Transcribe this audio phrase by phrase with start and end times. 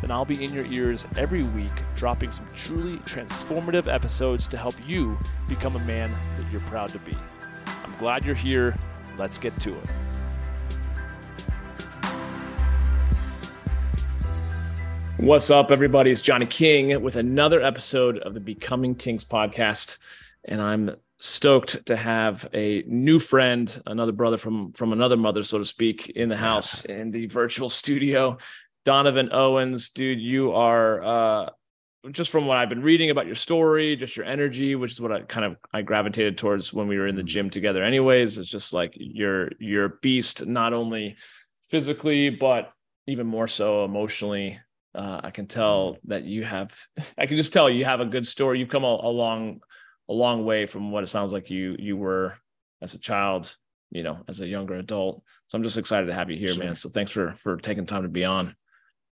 [0.00, 4.74] then I'll be in your ears every week, dropping some truly transformative episodes to help
[4.86, 7.16] you become a man that you're proud to be.
[7.84, 8.76] I'm glad you're here.
[9.16, 9.90] Let's get to it.
[15.18, 16.12] What's up, everybody?
[16.12, 19.98] It's Johnny King with another episode of the Becoming Kings podcast.
[20.44, 25.58] And I'm stoked to have a new friend, another brother from from another mother, so
[25.58, 28.38] to speak, in the house in the virtual studio.
[28.88, 31.50] Donovan Owens, dude, you are uh,
[32.10, 35.12] just from what I've been reading about your story, just your energy, which is what
[35.12, 37.82] I kind of I gravitated towards when we were in the gym together.
[37.82, 41.18] Anyways, it's just like you're you're a beast, not only
[41.68, 42.72] physically but
[43.06, 44.58] even more so emotionally.
[44.94, 46.74] Uh, I can tell that you have.
[47.18, 48.58] I can just tell you have a good story.
[48.58, 49.60] You've come a, a long,
[50.08, 52.38] a long way from what it sounds like you you were
[52.80, 53.54] as a child.
[53.90, 55.22] You know, as a younger adult.
[55.48, 56.64] So I'm just excited to have you here, sure.
[56.64, 56.74] man.
[56.74, 58.54] So thanks for for taking time to be on.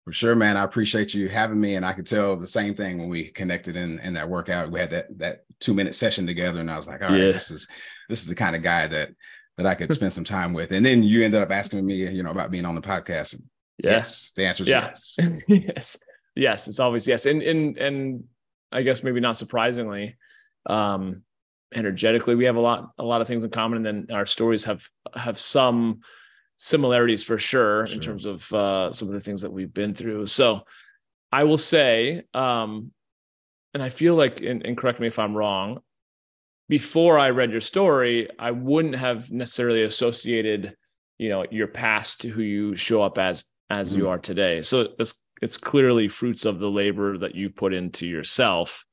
[0.05, 0.57] For sure, man.
[0.57, 1.77] I appreciate you having me.
[1.77, 4.71] And I could tell the same thing when we connected in, in that workout.
[4.71, 7.33] We had that that two minute session together, and I was like, all right, yeah.
[7.33, 7.69] this is
[8.09, 9.11] this is the kind of guy that
[9.59, 10.73] that I could spend some time with.
[10.73, 13.35] And then you ended up asking me, you know, about being on the podcast.
[13.35, 13.45] And
[13.79, 13.91] yeah.
[13.91, 14.91] Yes, the answer is yeah.
[14.91, 15.17] yes.
[15.49, 15.99] yes.
[16.35, 17.27] Yes, it's always yes.
[17.27, 18.25] And and and
[18.73, 20.17] I guess maybe not surprisingly,
[20.67, 21.23] um,
[21.75, 24.65] energetically, we have a lot a lot of things in common, and then our stories
[24.65, 26.01] have have some
[26.57, 27.95] similarities for sure, sure.
[27.95, 30.27] in terms of uh, some of the things that we've been through.
[30.27, 30.63] So
[31.31, 32.93] I will say, um,
[33.75, 35.81] and I feel like, and, and correct me if I'm wrong,
[36.69, 40.77] before I read your story, I wouldn't have necessarily associated,
[41.19, 44.01] you know, your past to who you show up as as mm-hmm.
[44.01, 44.63] you are today.
[44.63, 48.85] So it's it's clearly fruits of the labor that you put into yourself.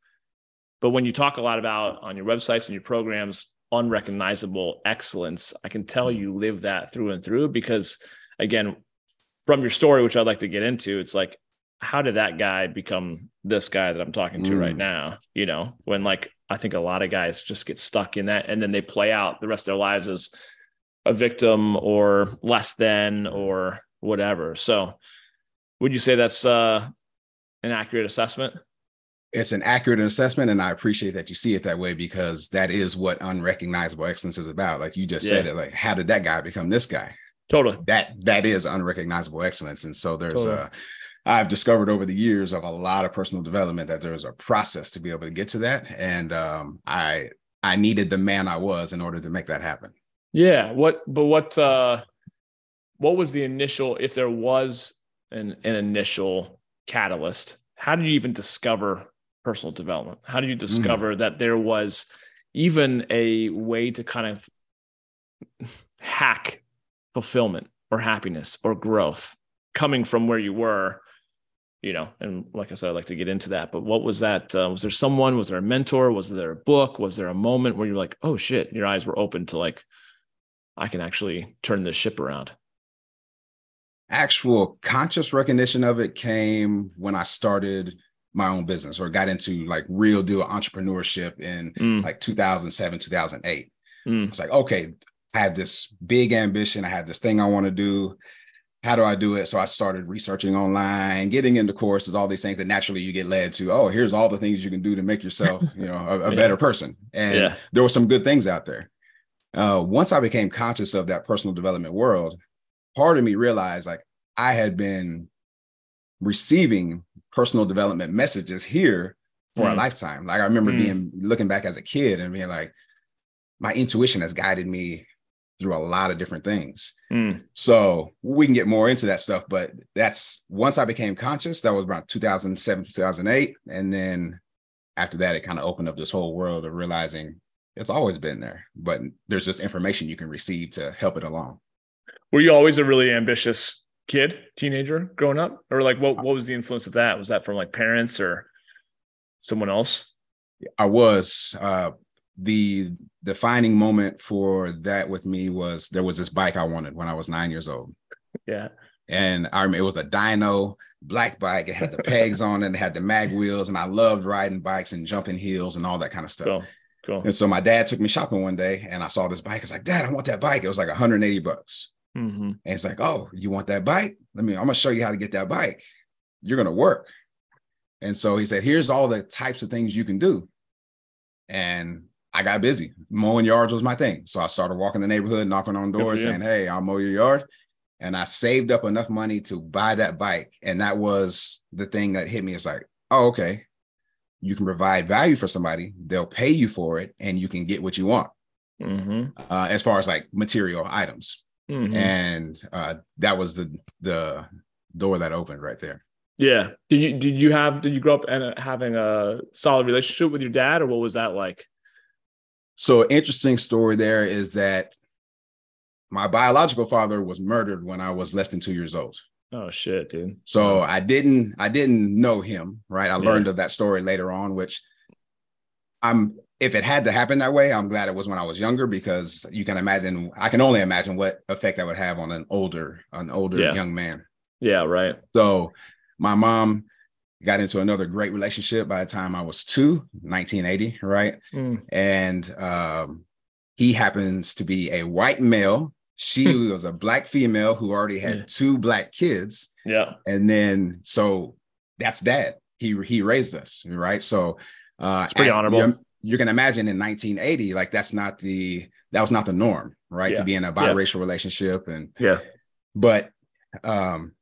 [0.82, 5.54] But when you talk a lot about on your websites and your programs, unrecognizable excellence.
[5.64, 7.98] I can tell you live that through and through because,
[8.40, 8.76] again,
[9.46, 11.38] from your story, which I'd like to get into, it's like,
[11.80, 14.60] how did that guy become this guy that I'm talking to mm.
[14.60, 15.18] right now?
[15.34, 18.50] You know, when like I think a lot of guys just get stuck in that
[18.50, 20.32] and then they play out the rest of their lives as
[21.06, 24.56] a victim or less than or whatever.
[24.56, 25.00] So,
[25.80, 26.88] would you say that's uh,
[27.64, 28.56] an accurate assessment?
[29.32, 32.72] It's an accurate assessment and i appreciate that you see it that way because that
[32.72, 35.38] is what unrecognizable excellence is about like you just yeah.
[35.38, 37.14] said it like how did that guy become this guy
[37.50, 40.56] totally that that is unrecognizable excellence and so there's totally.
[40.56, 40.72] a
[41.26, 44.92] i've discovered over the years of a lot of personal development that there's a process
[44.92, 47.30] to be able to get to that and um, i
[47.62, 49.92] i needed the man i was in order to make that happen
[50.34, 52.02] yeah what but what uh
[52.98, 54.94] what was the initial if there was
[55.32, 59.09] an an initial catalyst how did you even discover
[59.44, 60.20] personal development?
[60.24, 60.60] How did you mm.
[60.60, 61.20] discover mm.
[61.20, 62.06] that there was
[62.54, 64.50] even a way to kind of
[66.00, 66.62] hack
[67.14, 69.36] fulfillment or happiness or growth
[69.74, 71.02] coming from where you were?
[71.82, 73.72] You know, and like I said, I'd like to get into that.
[73.72, 74.54] But what was that?
[74.54, 75.38] Uh, was there someone?
[75.38, 76.12] Was there a mentor?
[76.12, 77.00] Was there a book?
[77.00, 79.82] Was there a moment where you're like, oh shit, your eyes were open to like,
[80.76, 82.52] I can actually turn this ship around?
[84.10, 87.96] Actual conscious recognition of it came when I started
[88.34, 92.04] my own business or got into like real deal entrepreneurship in mm.
[92.04, 93.72] like 2007 2008
[94.08, 94.28] mm.
[94.28, 94.94] it's like okay
[95.34, 98.16] i had this big ambition i had this thing i want to do
[98.84, 102.42] how do i do it so i started researching online getting into courses all these
[102.42, 104.96] things that naturally you get led to oh here's all the things you can do
[104.96, 106.36] to make yourself you know a, a yeah.
[106.36, 107.56] better person and yeah.
[107.72, 108.90] there were some good things out there
[109.56, 112.40] uh, once i became conscious of that personal development world
[112.96, 114.02] part of me realized like
[114.38, 115.28] i had been
[116.22, 119.16] receiving personal development messages here
[119.56, 119.74] for mm.
[119.74, 120.26] a lifetime.
[120.26, 120.78] Like I remember mm.
[120.78, 122.74] being looking back as a kid and being like,
[123.60, 125.06] my intuition has guided me
[125.60, 126.94] through a lot of different things.
[127.12, 127.44] Mm.
[127.54, 131.74] So we can get more into that stuff, but that's once I became conscious, that
[131.74, 133.56] was around 2007, 2008.
[133.70, 134.40] And then
[134.96, 137.42] after that, it kind of opened up this whole world of realizing
[137.76, 141.60] it's always been there, but there's just information you can receive to help it along.
[142.32, 145.62] Were you always a really ambitious kid, teenager growing up?
[145.72, 147.18] Or like what what was the influence of that?
[147.18, 148.50] Was that from like parents or
[149.40, 150.06] someone else?
[150.78, 151.92] I was uh
[152.38, 152.92] the
[153.24, 157.14] defining moment for that with me was there was this bike I wanted when I
[157.14, 157.94] was 9 years old.
[158.48, 158.70] Yeah.
[159.10, 161.68] And I remember it was a dyno black bike.
[161.68, 164.60] It had the pegs on it, it had the mag wheels, and I loved riding
[164.60, 166.46] bikes and jumping hills and all that kind of stuff.
[166.46, 166.64] Cool.
[167.06, 167.22] Cool.
[167.24, 169.62] And so my dad took me shopping one day and I saw this bike.
[169.62, 170.64] I was like, Dad, I want that bike.
[170.64, 171.92] It was like 180 bucks.
[172.18, 172.44] Mm-hmm.
[172.44, 174.18] And it's like, oh, you want that bike?
[174.36, 175.82] Let me, I'm gonna show you how to get that bike.
[176.42, 177.08] You're gonna work.
[178.02, 180.48] And so he said, here's all the types of things you can do.
[181.50, 182.04] And
[182.34, 182.94] I got busy.
[183.10, 184.24] Mowing yards was my thing.
[184.26, 187.46] So I started walking the neighborhood, knocking on doors, saying, Hey, I'll mow your yard.
[188.00, 190.54] And I saved up enough money to buy that bike.
[190.62, 192.54] And that was the thing that hit me.
[192.54, 193.64] It's like, oh, okay.
[194.42, 197.84] You can provide value for somebody, they'll pay you for it, and you can get
[197.84, 198.30] what you want.
[198.82, 199.42] Mm-hmm.
[199.52, 201.44] Uh, as far as like material items.
[201.70, 201.96] Mm-hmm.
[201.96, 204.46] And uh, that was the the
[204.96, 206.04] door that opened right there.
[206.38, 206.72] Yeah.
[206.90, 210.42] Did you did you have did you grow up and having a solid relationship with
[210.42, 211.66] your dad, or what was that like?
[212.76, 214.96] So, interesting story there is that
[216.10, 219.18] my biological father was murdered when I was less than two years old.
[219.52, 220.38] Oh shit, dude.
[220.46, 223.12] So I didn't I didn't know him, right?
[223.12, 223.30] I yeah.
[223.30, 224.82] learned of that story later on, which
[226.02, 228.60] I'm if it had to happen that way, I'm glad it was when I was
[228.60, 232.32] younger because you can imagine I can only imagine what effect that would have on
[232.32, 233.74] an older, an older yeah.
[233.74, 234.26] young man.
[234.60, 235.16] Yeah, right.
[235.34, 235.72] So
[236.18, 236.86] my mom
[237.44, 241.40] got into another great relationship by the time I was two, 1980, right?
[241.54, 241.84] Mm.
[241.90, 243.26] And um,
[243.78, 245.94] he happens to be a white male.
[246.18, 248.44] She was a black female who already had yeah.
[248.46, 249.74] two black kids.
[249.86, 250.16] Yeah.
[250.28, 251.56] And then so
[251.98, 252.56] that's dad.
[252.78, 254.22] He he raised us, right?
[254.22, 254.58] So
[255.00, 255.98] uh it's pretty honorable.
[256.22, 260.32] You, can imagine in 1980, like that's not the that was not the norm, right?
[260.32, 260.38] Yeah.
[260.38, 261.22] To be in a biracial yeah.
[261.22, 262.40] relationship and yeah.
[262.96, 263.32] But
[263.84, 264.34] um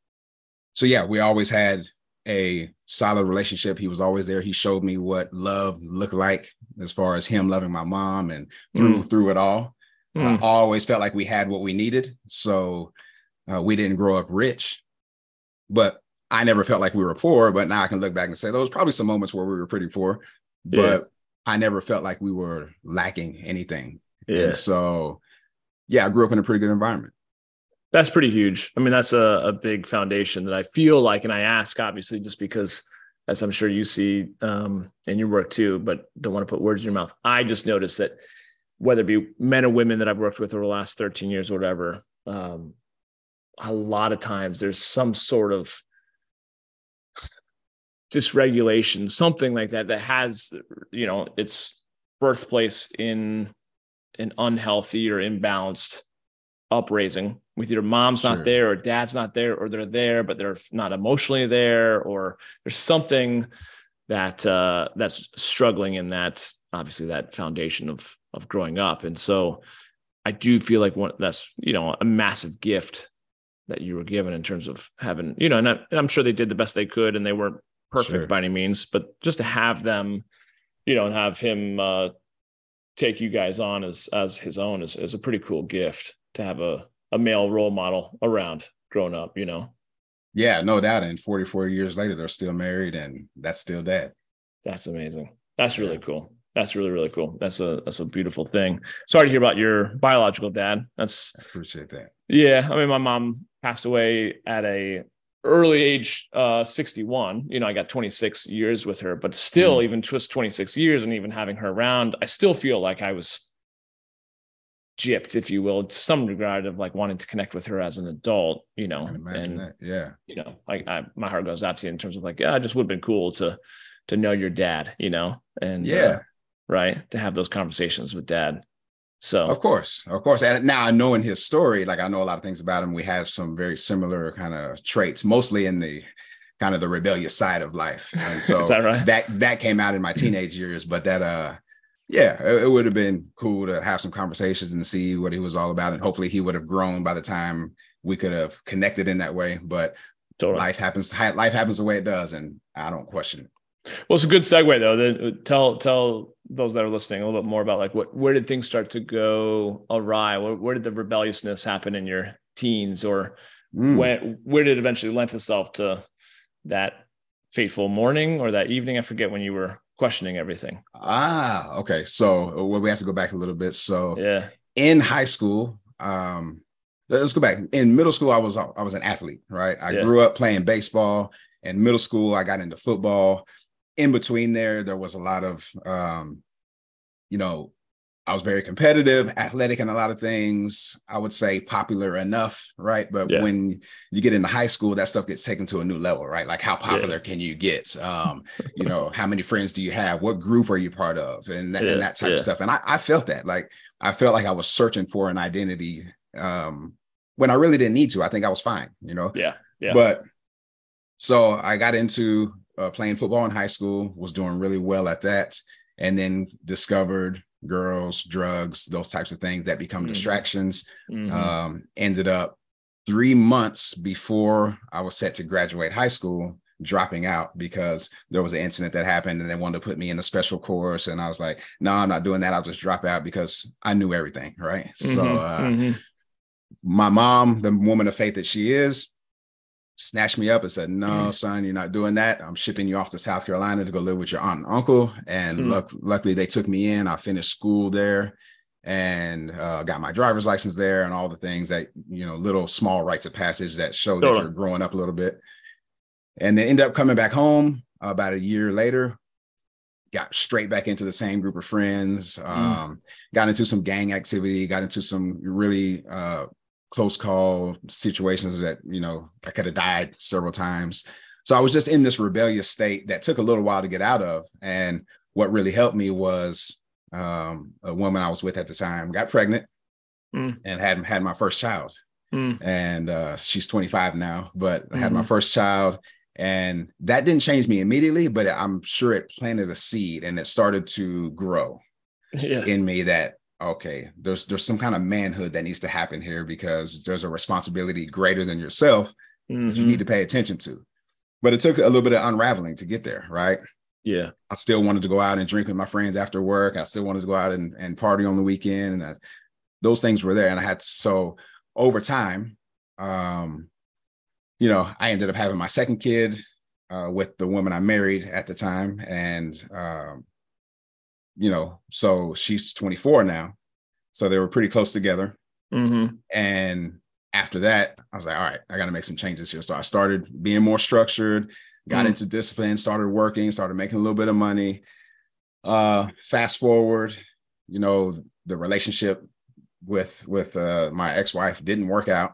[0.73, 1.87] so yeah, we always had
[2.27, 3.79] a solid relationship.
[3.79, 4.41] He was always there.
[4.41, 8.51] He showed me what love looked like as far as him loving my mom and
[8.75, 9.09] through mm.
[9.09, 9.75] through it all.
[10.15, 10.37] Mm.
[10.37, 12.17] I always felt like we had what we needed.
[12.27, 12.91] So
[13.51, 14.83] uh, we didn't grow up rich,
[15.69, 17.51] but I never felt like we were poor.
[17.51, 19.55] But now I can look back and say there was probably some moments where we
[19.55, 20.19] were pretty poor,
[20.69, 20.99] yeah.
[21.47, 24.01] I never felt like we were lacking anything.
[24.27, 24.43] Yeah.
[24.43, 25.21] And so,
[25.87, 27.13] yeah, I grew up in a pretty good environment.
[27.93, 28.73] That's pretty huge.
[28.75, 32.19] I mean, that's a, a big foundation that I feel like, and I ask obviously
[32.19, 32.83] just because,
[33.29, 36.61] as I'm sure you see um, in your work too, but don't want to put
[36.61, 37.13] words in your mouth.
[37.23, 38.17] I just noticed that
[38.77, 41.49] whether it be men or women that I've worked with over the last 13 years
[41.49, 42.73] or whatever, um,
[43.57, 45.81] a lot of times there's some sort of
[48.11, 50.51] dysregulation, something like that, that has,
[50.91, 51.77] you know, its
[52.19, 53.49] birthplace in
[54.19, 56.01] an unhealthy or imbalanced
[56.69, 58.35] upraising with your mom's sure.
[58.35, 62.37] not there or dad's not there or they're there but they're not emotionally there or
[62.65, 63.47] there's something
[64.09, 69.61] that uh that's struggling in that obviously that foundation of of growing up and so
[70.25, 73.09] i do feel like one that's you know a massive gift
[73.69, 76.33] that you were given in terms of having you know and, I, am sure they
[76.33, 77.61] did the best they could and they weren't
[77.91, 78.27] perfect sure.
[78.27, 80.23] by any means but just to have them
[80.85, 82.09] you know and have him uh
[82.97, 86.43] take you guys on as as his own is, is a pretty cool gift to
[86.43, 89.73] have a, a male role model around growing up, you know?
[90.33, 91.03] Yeah, no doubt.
[91.03, 94.13] And 44 years later, they're still married and that's still dad.
[94.65, 95.35] That's amazing.
[95.57, 96.33] That's really cool.
[96.53, 97.37] That's really, really cool.
[97.39, 98.79] That's a that's a beautiful thing.
[99.07, 100.85] Sorry to hear about your biological dad.
[100.97, 102.09] That's I appreciate that.
[102.27, 102.67] Yeah.
[102.69, 105.03] I mean, my mom passed away at a
[105.43, 109.83] early age uh 61 you know i got 26 years with her but still mm.
[109.83, 113.47] even just 26 years and even having her around i still feel like i was
[114.97, 117.97] gypped, if you will, to some regard of like wanting to connect with her as
[117.97, 119.05] an adult, you know.
[119.05, 119.75] and that.
[119.79, 122.39] yeah, you know, like I, my heart goes out to you in terms of like,
[122.39, 123.57] yeah, it just would have been cool to
[124.07, 126.19] to know your dad, you know, and yeah, uh,
[126.67, 128.63] right, to have those conversations with dad.
[129.19, 132.37] So of course, of course, and now knowing his story, like I know a lot
[132.37, 132.93] of things about him.
[132.93, 136.03] We have some very similar kind of traits, mostly in the
[136.59, 139.05] kind of the rebellious side of life, and so that, right?
[139.07, 140.85] that that came out in my teenage years.
[140.85, 141.55] But that uh
[142.07, 145.39] yeah, it, it would have been cool to have some conversations and see what he
[145.39, 145.93] was all about.
[145.93, 149.35] And hopefully he would have grown by the time we could have connected in that
[149.35, 149.59] way.
[149.61, 149.97] But
[150.39, 150.59] totally.
[150.59, 152.33] life happens, life happens the way it does.
[152.33, 153.51] And I don't question it.
[154.09, 154.97] Well, it's a good segue though.
[154.97, 158.33] Then tell tell those that are listening a little bit more about like what where
[158.33, 160.37] did things start to go awry?
[160.37, 163.35] Where, where did the rebelliousness happen in your teens, or
[163.75, 163.97] mm.
[163.97, 166.03] when where did it eventually lend itself to
[166.65, 166.93] that
[167.51, 168.97] fateful morning or that evening?
[168.97, 170.83] I forget when you were questioning everything.
[170.95, 172.05] Ah, okay.
[172.05, 173.73] So uh, well, we have to go back a little bit.
[173.73, 176.61] So yeah, in high school, um,
[177.09, 177.59] let's go back.
[177.71, 179.77] In middle school, I was I was an athlete, right?
[179.81, 180.03] I yeah.
[180.03, 181.33] grew up playing baseball.
[181.63, 183.45] In middle school, I got into football.
[183.97, 186.43] In between there, there was a lot of um,
[187.29, 187.71] you know,
[188.27, 190.99] I was very competitive, athletic in a lot of things.
[191.07, 193.09] I would say popular enough, right?
[193.09, 193.41] But yeah.
[193.41, 193.79] when
[194.11, 196.45] you get into high school, that stuff gets taken to a new level, right?
[196.45, 197.21] Like how popular yeah.
[197.21, 197.95] can you get?
[198.03, 198.43] Um,
[198.75, 200.21] you know, how many friends do you have?
[200.21, 201.47] What group are you part of?
[201.47, 201.93] And, that, yeah.
[201.93, 202.59] and that type of stuff.
[202.59, 206.05] And I, I, felt that, like I felt like I was searching for an identity
[206.35, 206.95] um,
[207.37, 208.23] when I really didn't need to.
[208.23, 209.31] I think I was fine, you know.
[209.35, 209.93] Yeah, yeah.
[209.93, 210.23] But
[211.15, 215.21] so I got into uh, playing football in high school, was doing really well at
[215.21, 215.59] that,
[215.97, 220.13] and then discovered girls, drugs, those types of things that become mm-hmm.
[220.13, 220.87] distractions.
[221.11, 221.33] Mm-hmm.
[221.33, 222.57] Um, ended up
[223.05, 228.53] three months before I was set to graduate high school, dropping out because there was
[228.53, 231.07] an incident that happened and they wanted to put me in a special course.
[231.07, 232.53] And I was like, no, I'm not doing that.
[232.53, 234.55] I'll just drop out because I knew everything.
[234.59, 234.87] Right.
[234.87, 235.15] Mm-hmm.
[235.15, 235.91] So, uh, mm-hmm.
[236.83, 239.09] my mom, the woman of faith that she is,
[239.97, 241.33] snatched me up and said, "No, mm.
[241.33, 242.41] son, you're not doing that.
[242.41, 245.11] I'm shipping you off to South Carolina to go live with your aunt and uncle."
[245.27, 245.71] And mm.
[245.71, 247.07] luck- luckily, they took me in.
[247.07, 248.37] I finished school there
[248.83, 252.67] and uh, got my driver's license there and all the things that you know, little
[252.67, 255.41] small rites of passage that show that you're growing up a little bit.
[256.39, 259.17] And then end up coming back home about a year later.
[260.13, 262.39] Got straight back into the same group of friends.
[262.39, 262.47] Mm.
[262.47, 263.01] Um,
[263.35, 264.65] got into some gang activity.
[264.67, 266.45] Got into some really uh,
[266.89, 271.03] close call situations that you know I could have died several times.
[271.47, 274.01] So I was just in this rebellious state that took a little while to get
[274.01, 274.45] out of.
[274.61, 276.81] And what really helped me was
[277.13, 279.65] um, a woman I was with at the time got pregnant
[280.35, 280.57] mm.
[280.65, 281.93] and had had my first child.
[282.33, 282.57] Mm.
[282.61, 284.95] And uh, she's 25 now, but mm-hmm.
[284.95, 285.27] I had my mm-hmm.
[285.27, 285.99] first child.
[286.35, 290.47] And that didn't change me immediately, but I'm sure it planted a seed and it
[290.47, 291.79] started to grow
[292.33, 292.65] yeah.
[292.65, 296.43] in me that okay there's there's some kind of manhood that needs to happen here
[296.43, 299.13] because there's a responsibility greater than yourself
[299.51, 299.71] mm-hmm.
[299.71, 300.85] you need to pay attention to.
[301.41, 303.59] But it took a little bit of unraveling to get there right?
[304.03, 304.31] Yeah.
[304.49, 306.77] I still wanted to go out and drink with my friends after work.
[306.77, 309.15] I still wanted to go out and, and party on the weekend and I,
[309.81, 311.37] those things were there and i had so
[311.75, 312.57] over time
[312.97, 313.69] um
[314.59, 316.37] you know i ended up having my second kid
[316.89, 320.25] uh, with the woman i married at the time and um
[321.37, 323.53] you know, so she's 24 now.
[324.11, 325.37] So they were pretty close together.
[325.73, 326.15] Mm-hmm.
[326.33, 326.99] And
[327.33, 329.61] after that, I was like, all right, I got to make some changes here.
[329.61, 331.51] So I started being more structured,
[331.87, 332.07] got mm-hmm.
[332.07, 334.81] into discipline, started working, started making a little bit of money.
[335.63, 337.15] Uh, fast forward,
[337.67, 338.13] you know,
[338.45, 339.23] the relationship
[339.85, 342.31] with with uh, my ex-wife didn't work out,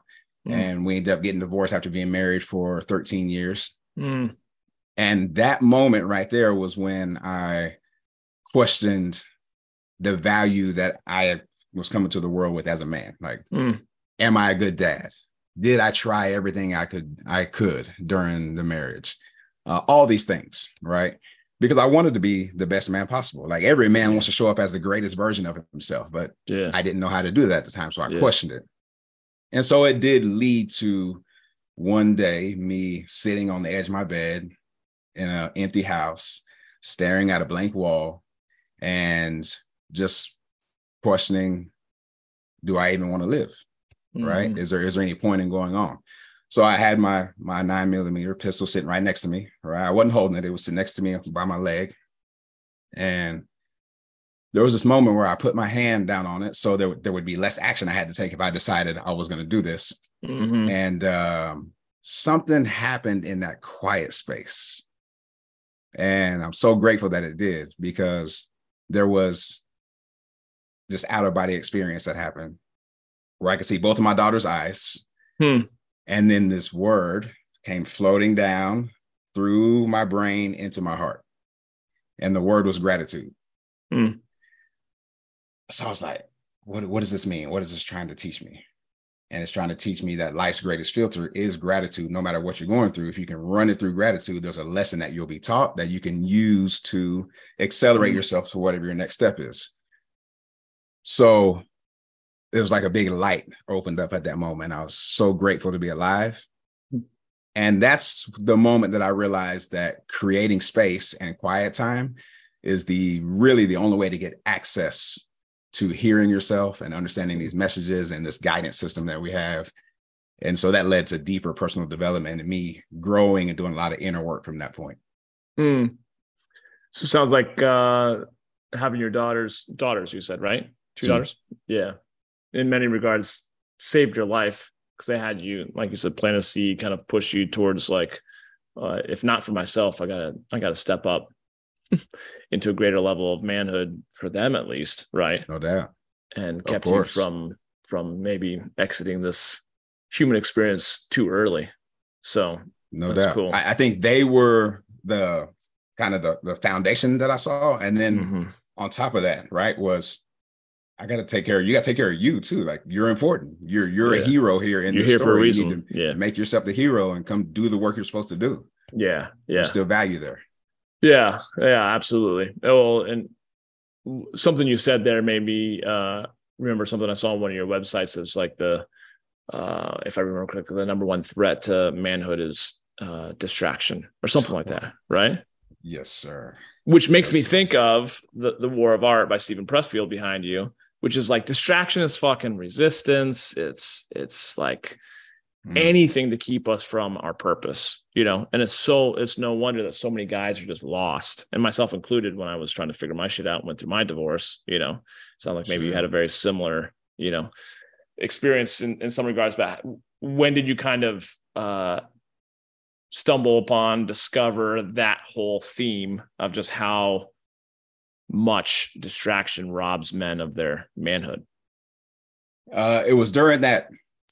[0.47, 0.57] mm-hmm.
[0.57, 3.75] and we ended up getting divorced after being married for 13 years.
[3.97, 4.35] Mm.
[4.95, 7.77] And that moment right there was when I
[8.51, 9.23] questioned
[9.99, 11.41] the value that I
[11.73, 13.15] was coming to the world with as a man.
[13.19, 13.79] Like, mm.
[14.19, 15.09] am I a good dad?
[15.59, 19.17] Did I try everything I could I could during the marriage?
[19.65, 21.15] Uh, all these things, right?
[21.59, 23.47] Because I wanted to be the best man possible.
[23.47, 26.71] Like every man wants to show up as the greatest version of himself, but yeah.
[26.73, 28.19] I didn't know how to do that at the time, so I yeah.
[28.19, 28.63] questioned it.
[29.53, 31.23] And so it did lead to
[31.75, 34.49] one day me sitting on the edge of my bed
[35.15, 36.43] in an empty house,
[36.81, 38.22] staring at a blank wall,
[38.83, 39.49] and
[39.91, 40.35] just
[41.01, 41.71] questioning
[42.63, 43.49] do i even want to live
[44.15, 44.25] mm-hmm.
[44.25, 45.97] right is there is there any point in going on?
[46.49, 49.87] So i had my my nine millimeter pistol sitting right next to me right?
[49.87, 51.95] I wasn't holding it it was sitting next to me by my leg.
[52.95, 53.45] And
[54.53, 57.13] there was this moment where i put my hand down on it so there, there
[57.13, 59.47] would be less action i had to take if i decided i was going to
[59.47, 59.99] do this.
[60.23, 60.69] Mm-hmm.
[60.69, 64.83] and um, something happened in that quiet space.
[65.95, 68.47] And i'm so grateful that it did because
[68.93, 69.61] there was
[70.87, 72.57] this out of body experience that happened
[73.39, 75.05] where I could see both of my daughter's eyes.
[75.39, 75.61] Hmm.
[76.05, 77.31] And then this word
[77.65, 78.91] came floating down
[79.33, 81.23] through my brain into my heart.
[82.19, 83.33] And the word was gratitude.
[83.91, 84.11] Hmm.
[85.71, 86.23] So I was like,
[86.63, 87.49] what, what does this mean?
[87.49, 88.63] What is this trying to teach me?
[89.33, 92.59] And it's trying to teach me that life's greatest filter is gratitude no matter what
[92.59, 93.09] you're going through.
[93.09, 95.89] If you can run it through gratitude there's a lesson that you'll be taught that
[95.89, 97.27] you can use to
[97.59, 98.17] accelerate mm-hmm.
[98.17, 99.71] yourself to whatever your next step is.
[101.01, 101.63] So
[102.51, 104.71] it was like a big light opened up at that moment.
[104.71, 106.45] I was so grateful to be alive.
[107.55, 112.15] And that's the moment that i realized that creating space and quiet time
[112.61, 115.27] is the really the only way to get access
[115.73, 119.71] to hearing yourself and understanding these messages and this guidance system that we have.
[120.41, 123.93] And so that led to deeper personal development and me growing and doing a lot
[123.93, 124.97] of inner work from that point.
[125.59, 125.95] Mm.
[126.91, 128.17] So sounds like uh,
[128.73, 130.69] having your daughters, daughters, you said, right?
[130.95, 131.07] Two, Two.
[131.07, 131.35] daughters.
[131.67, 131.93] Yeah.
[132.53, 133.49] In many regards,
[133.79, 137.07] saved your life because they had you, like you said, plant a seed, kind of
[137.07, 138.21] push you towards like,
[138.79, 141.29] uh, if not for myself, I gotta, I gotta step up
[142.51, 145.47] into a greater level of manhood for them at least, right?
[145.47, 145.91] No doubt.
[146.35, 147.55] And kept you from
[147.87, 149.61] from maybe exiting this
[150.11, 151.69] human experience too early.
[152.23, 153.33] So no doubt.
[153.33, 153.53] Cool.
[153.53, 155.49] I, I, think they were the
[155.97, 157.77] kind of the, the foundation that I saw.
[157.77, 158.43] And then mm-hmm.
[158.77, 160.23] on top of that, right, was
[160.99, 161.73] I got to take care of you.
[161.73, 162.63] Got to take care of you too.
[162.63, 163.57] Like you're important.
[163.61, 164.21] You're you're yeah.
[164.21, 165.33] a hero here in you're here story.
[165.33, 165.69] for a reason.
[165.69, 166.13] You need to yeah.
[166.13, 168.65] make yourself the hero and come do the work you're supposed to do.
[168.93, 169.55] Yeah, yeah.
[169.55, 170.41] There's still value there.
[171.03, 172.55] Yeah, yeah, absolutely.
[172.63, 173.29] Oh, well, and
[174.35, 177.67] something you said there made me uh, remember something I saw on one of your
[177.67, 178.15] websites.
[178.15, 178.87] That's like the,
[179.51, 184.29] uh, if I remember correctly, the number one threat to manhood is uh, distraction or
[184.29, 185.39] something like that, right?
[185.81, 186.55] Yes, sir.
[186.85, 187.49] Which makes yes, me sir.
[187.49, 191.45] think of the the War of Art by Steven Pressfield behind you, which is like
[191.45, 193.57] distraction is fucking resistance.
[193.57, 194.99] It's it's like
[195.67, 195.77] mm.
[195.77, 198.47] anything to keep us from our purpose, you know.
[198.51, 201.93] And it's so it's no wonder that so many guys are just lost, and myself
[201.93, 202.35] included.
[202.35, 204.79] When I was trying to figure my shit out, and went through my divorce, you
[204.79, 204.99] know,
[205.39, 205.89] sound like maybe sure.
[205.89, 207.49] you had a very similar, you know,
[208.17, 209.55] experience in, in some regards.
[209.55, 209.81] But
[210.19, 212.01] when did you kind of uh,
[213.09, 217.27] stumble upon, discover that whole theme of just how
[218.31, 221.45] much distraction robs men of their manhood?
[222.71, 223.89] Uh, it was during that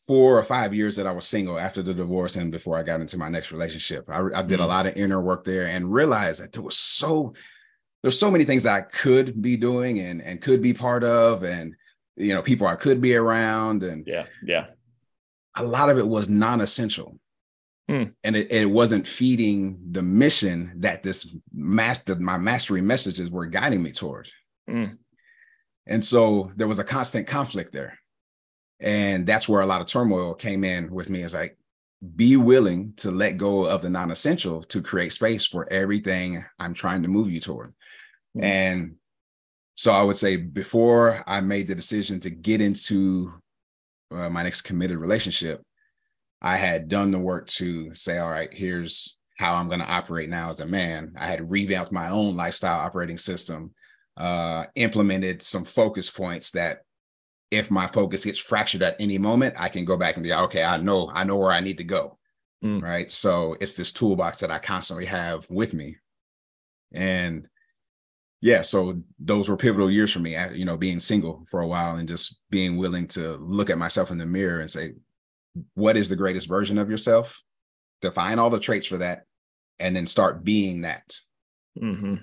[0.08, 3.02] four or five years that I was single after the divorce and before I got
[3.02, 4.10] into my next relationship.
[4.10, 4.64] I, I did mm.
[4.64, 7.34] a lot of inner work there and realized that there was so
[8.02, 11.44] there's so many things that I could be doing and and could be part of
[11.44, 11.76] and
[12.16, 14.68] you know people I could be around and yeah yeah
[15.56, 17.20] a lot of it was non-essential
[17.90, 18.12] mm.
[18.24, 23.84] and it, it wasn't feeding the mission that this master my mastery messages were guiding
[23.84, 24.34] me towards
[24.70, 24.98] mm.
[25.86, 28.00] and so there was a constant conflict there
[28.82, 31.58] and that's where a lot of turmoil came in with me is like
[32.16, 37.04] be willing to let go of the non-essential to create space for everything i'm trying
[37.04, 37.74] to move you toward
[38.36, 38.44] mm.
[38.44, 38.96] and
[39.76, 43.32] so i would say before i made the decision to get into
[44.12, 45.64] uh, my next committed relationship
[46.42, 50.30] I had done the work to say, all right, here's how I'm going to operate
[50.30, 51.14] now as a man.
[51.18, 53.74] I had revamped my own lifestyle operating system,
[54.18, 56.82] uh, implemented some focus points that
[57.52, 60.64] if my focus gets fractured at any moment, I can go back and be, okay,
[60.64, 62.18] I know, I know where I need to go.
[62.64, 62.82] Mm.
[62.82, 63.12] Right.
[63.12, 65.98] So it's this toolbox that I constantly have with me.
[66.94, 67.48] And
[68.40, 71.96] yeah, so those were pivotal years for me, you know, being single for a while
[71.98, 74.94] and just being willing to look at myself in the mirror and say,
[75.74, 77.44] what is the greatest version of yourself
[78.02, 79.26] define all the traits for that
[79.80, 81.16] and then start being that
[81.82, 82.16] mm-hmm.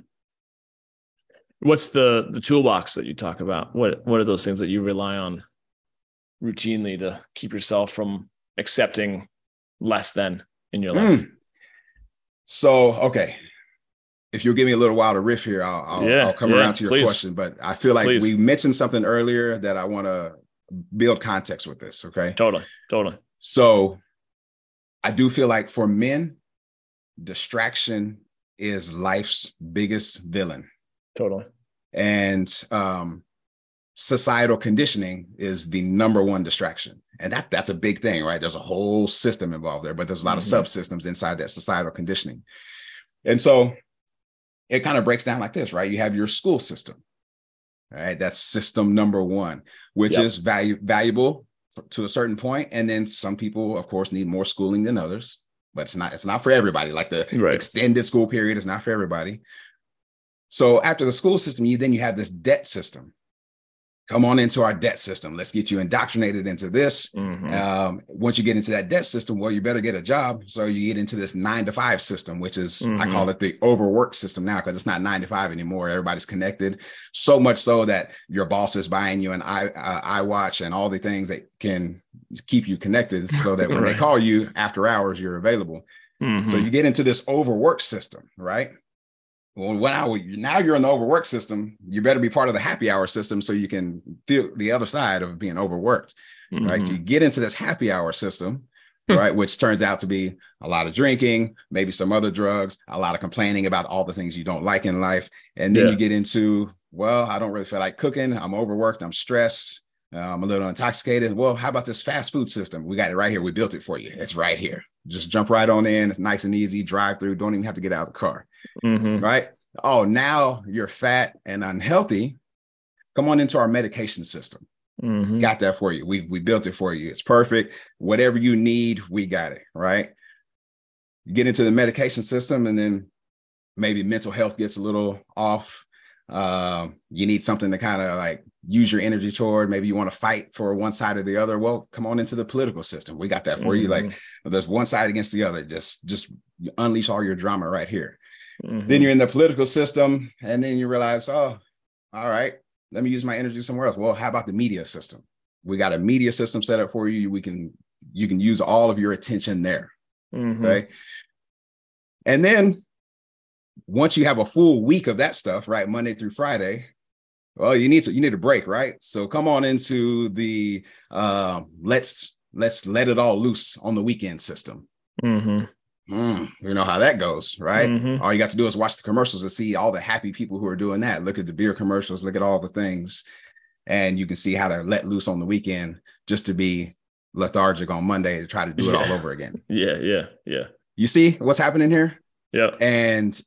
[1.61, 4.83] What's the the toolbox that you talk about what what are those things that you
[4.83, 5.43] rely on
[6.43, 9.29] routinely to keep yourself from accepting
[9.81, 10.43] less than
[10.73, 11.31] in your life mm.
[12.47, 13.37] so okay
[14.33, 16.51] if you'll give me a little while to riff here i'll i'll, yeah, I'll come
[16.51, 17.05] yeah, around to your please.
[17.05, 18.23] question but i feel like please.
[18.23, 20.35] we mentioned something earlier that i want to
[20.97, 22.05] build context with this.
[22.05, 22.33] Okay.
[22.35, 22.65] Totally.
[22.91, 23.17] Totally.
[23.39, 23.99] So
[25.03, 26.37] I do feel like for men,
[27.23, 28.19] distraction
[28.59, 30.69] is life's biggest villain.
[31.19, 31.45] Totally.
[31.93, 33.25] And um,
[33.97, 37.03] societal conditioning is the number one distraction.
[37.19, 38.41] And that that's a big thing, right?
[38.41, 40.57] There's a whole system involved there, but there's a lot mm-hmm.
[40.57, 42.45] of subsystems inside that societal conditioning.
[43.25, 43.75] And so
[44.69, 45.91] it kind of breaks down like this, right?
[45.91, 47.03] You have your school system.
[47.93, 49.63] All right, that's system number one,
[49.95, 50.25] which yep.
[50.25, 51.47] is value valuable
[51.91, 55.43] to a certain point, and then some people, of course, need more schooling than others.
[55.75, 56.93] But it's not it's not for everybody.
[56.93, 57.55] Like the right.
[57.55, 59.41] extended school period is not for everybody.
[60.49, 63.13] So after the school system, you then you have this debt system,
[64.09, 65.37] come on into our debt system.
[65.37, 67.11] Let's get you indoctrinated into this.
[67.11, 67.53] Mm-hmm.
[67.53, 70.45] Um, once you get into that debt system, well, you better get a job.
[70.47, 73.03] So you get into this nine to five system, which is, mm-hmm.
[73.03, 75.91] I call it the overwork system now because it's not nine to five anymore.
[75.91, 76.81] Everybody's connected
[77.13, 80.89] so much so that your boss is buying you an i uh, iWatch and all
[80.89, 82.03] the things that can
[82.47, 83.93] keep you connected so that when right.
[83.93, 85.85] they call you after hours, you're available.
[86.23, 86.49] Mm-hmm.
[86.49, 88.71] So you get into this overwork system, right?
[89.59, 91.77] Well, now, now you're in the overwork system.
[91.89, 94.87] You better be part of the happy hour system so you can feel the other
[94.87, 96.15] side of being overworked.
[96.53, 96.65] Mm-hmm.
[96.65, 96.81] Right.
[96.81, 97.05] So you mm-hmm.
[97.05, 98.69] get into this happy hour system,
[99.09, 99.17] hmm.
[99.17, 99.35] right?
[99.35, 103.17] Which turns out to be a lot of drinking, maybe some other drugs, a lot
[103.17, 105.29] of complaining about all the things you don't like in life.
[105.57, 105.91] And then yeah.
[105.91, 108.39] you get into, well, I don't really feel like cooking.
[108.39, 109.03] I'm overworked.
[109.03, 109.81] I'm stressed.
[110.15, 111.35] Uh, I'm a little intoxicated.
[111.35, 112.87] Well, how about this fast food system?
[112.87, 113.43] We got it right here.
[113.43, 114.13] We built it for you.
[114.15, 114.85] It's right here.
[115.09, 116.11] Just jump right on in.
[116.11, 116.83] It's nice and easy.
[116.83, 117.37] Drive through.
[117.37, 118.47] Don't even have to get out of the car.
[118.85, 119.23] Mm-hmm.
[119.25, 119.49] Right.
[119.83, 122.37] Oh, now you're fat and unhealthy.
[123.17, 124.67] Come on into our medication system.
[125.03, 125.41] Mm-hmm.
[125.41, 126.05] Got that for you.
[126.05, 127.09] We we built it for you.
[127.11, 127.75] It's perfect.
[127.99, 129.63] Whatever you need, we got it.
[129.75, 130.11] Right.
[131.25, 133.07] You get into the medication system, and then
[133.77, 135.85] maybe mental health gets a little off.
[136.29, 139.71] Uh, you need something to kind of like use your energy toward.
[139.71, 141.59] Maybe you want to fight for one side or the other.
[141.59, 143.19] Well, come on into the political system.
[143.19, 143.83] We got that for mm-hmm.
[143.83, 143.89] you.
[143.89, 144.51] Like mm-hmm.
[144.51, 145.65] there's one side against the other.
[145.65, 146.33] Just just
[146.77, 148.19] unleash all your drama right here.
[148.65, 148.87] Mm-hmm.
[148.87, 151.59] Then you're in the political system, and then you realize, oh,
[152.13, 152.55] all right,
[152.93, 153.97] let me use my energy somewhere else.
[153.97, 155.23] Well, how about the media system?
[155.65, 157.31] We got a media system set up for you.
[157.31, 157.73] We can
[158.13, 159.91] you can use all of your attention there.
[160.35, 160.65] Mm-hmm.
[160.65, 160.89] Okay.
[162.27, 162.85] And then
[163.87, 166.87] once you have a full week of that stuff, right, Monday through Friday,
[167.59, 168.95] well, you need to you need a break, right?
[169.01, 174.41] So come on into the uh, let's let's let it all loose on the weekend
[174.41, 174.89] system.
[175.23, 175.65] Mm-hmm.
[176.15, 177.89] Mm, you know how that goes, right?
[177.89, 178.23] Mm-hmm.
[178.23, 180.59] All you got to do is watch the commercials and see all the happy people
[180.59, 181.23] who are doing that.
[181.23, 183.25] Look at the beer commercials, look at all the things,
[183.87, 186.97] and you can see how to let loose on the weekend just to be
[187.35, 189.63] lethargic on Monday to try to do it all over again.
[189.69, 190.65] Yeah, yeah, yeah.
[190.97, 192.19] You see what's happening here?
[192.53, 192.71] Yeah.
[192.81, 193.39] And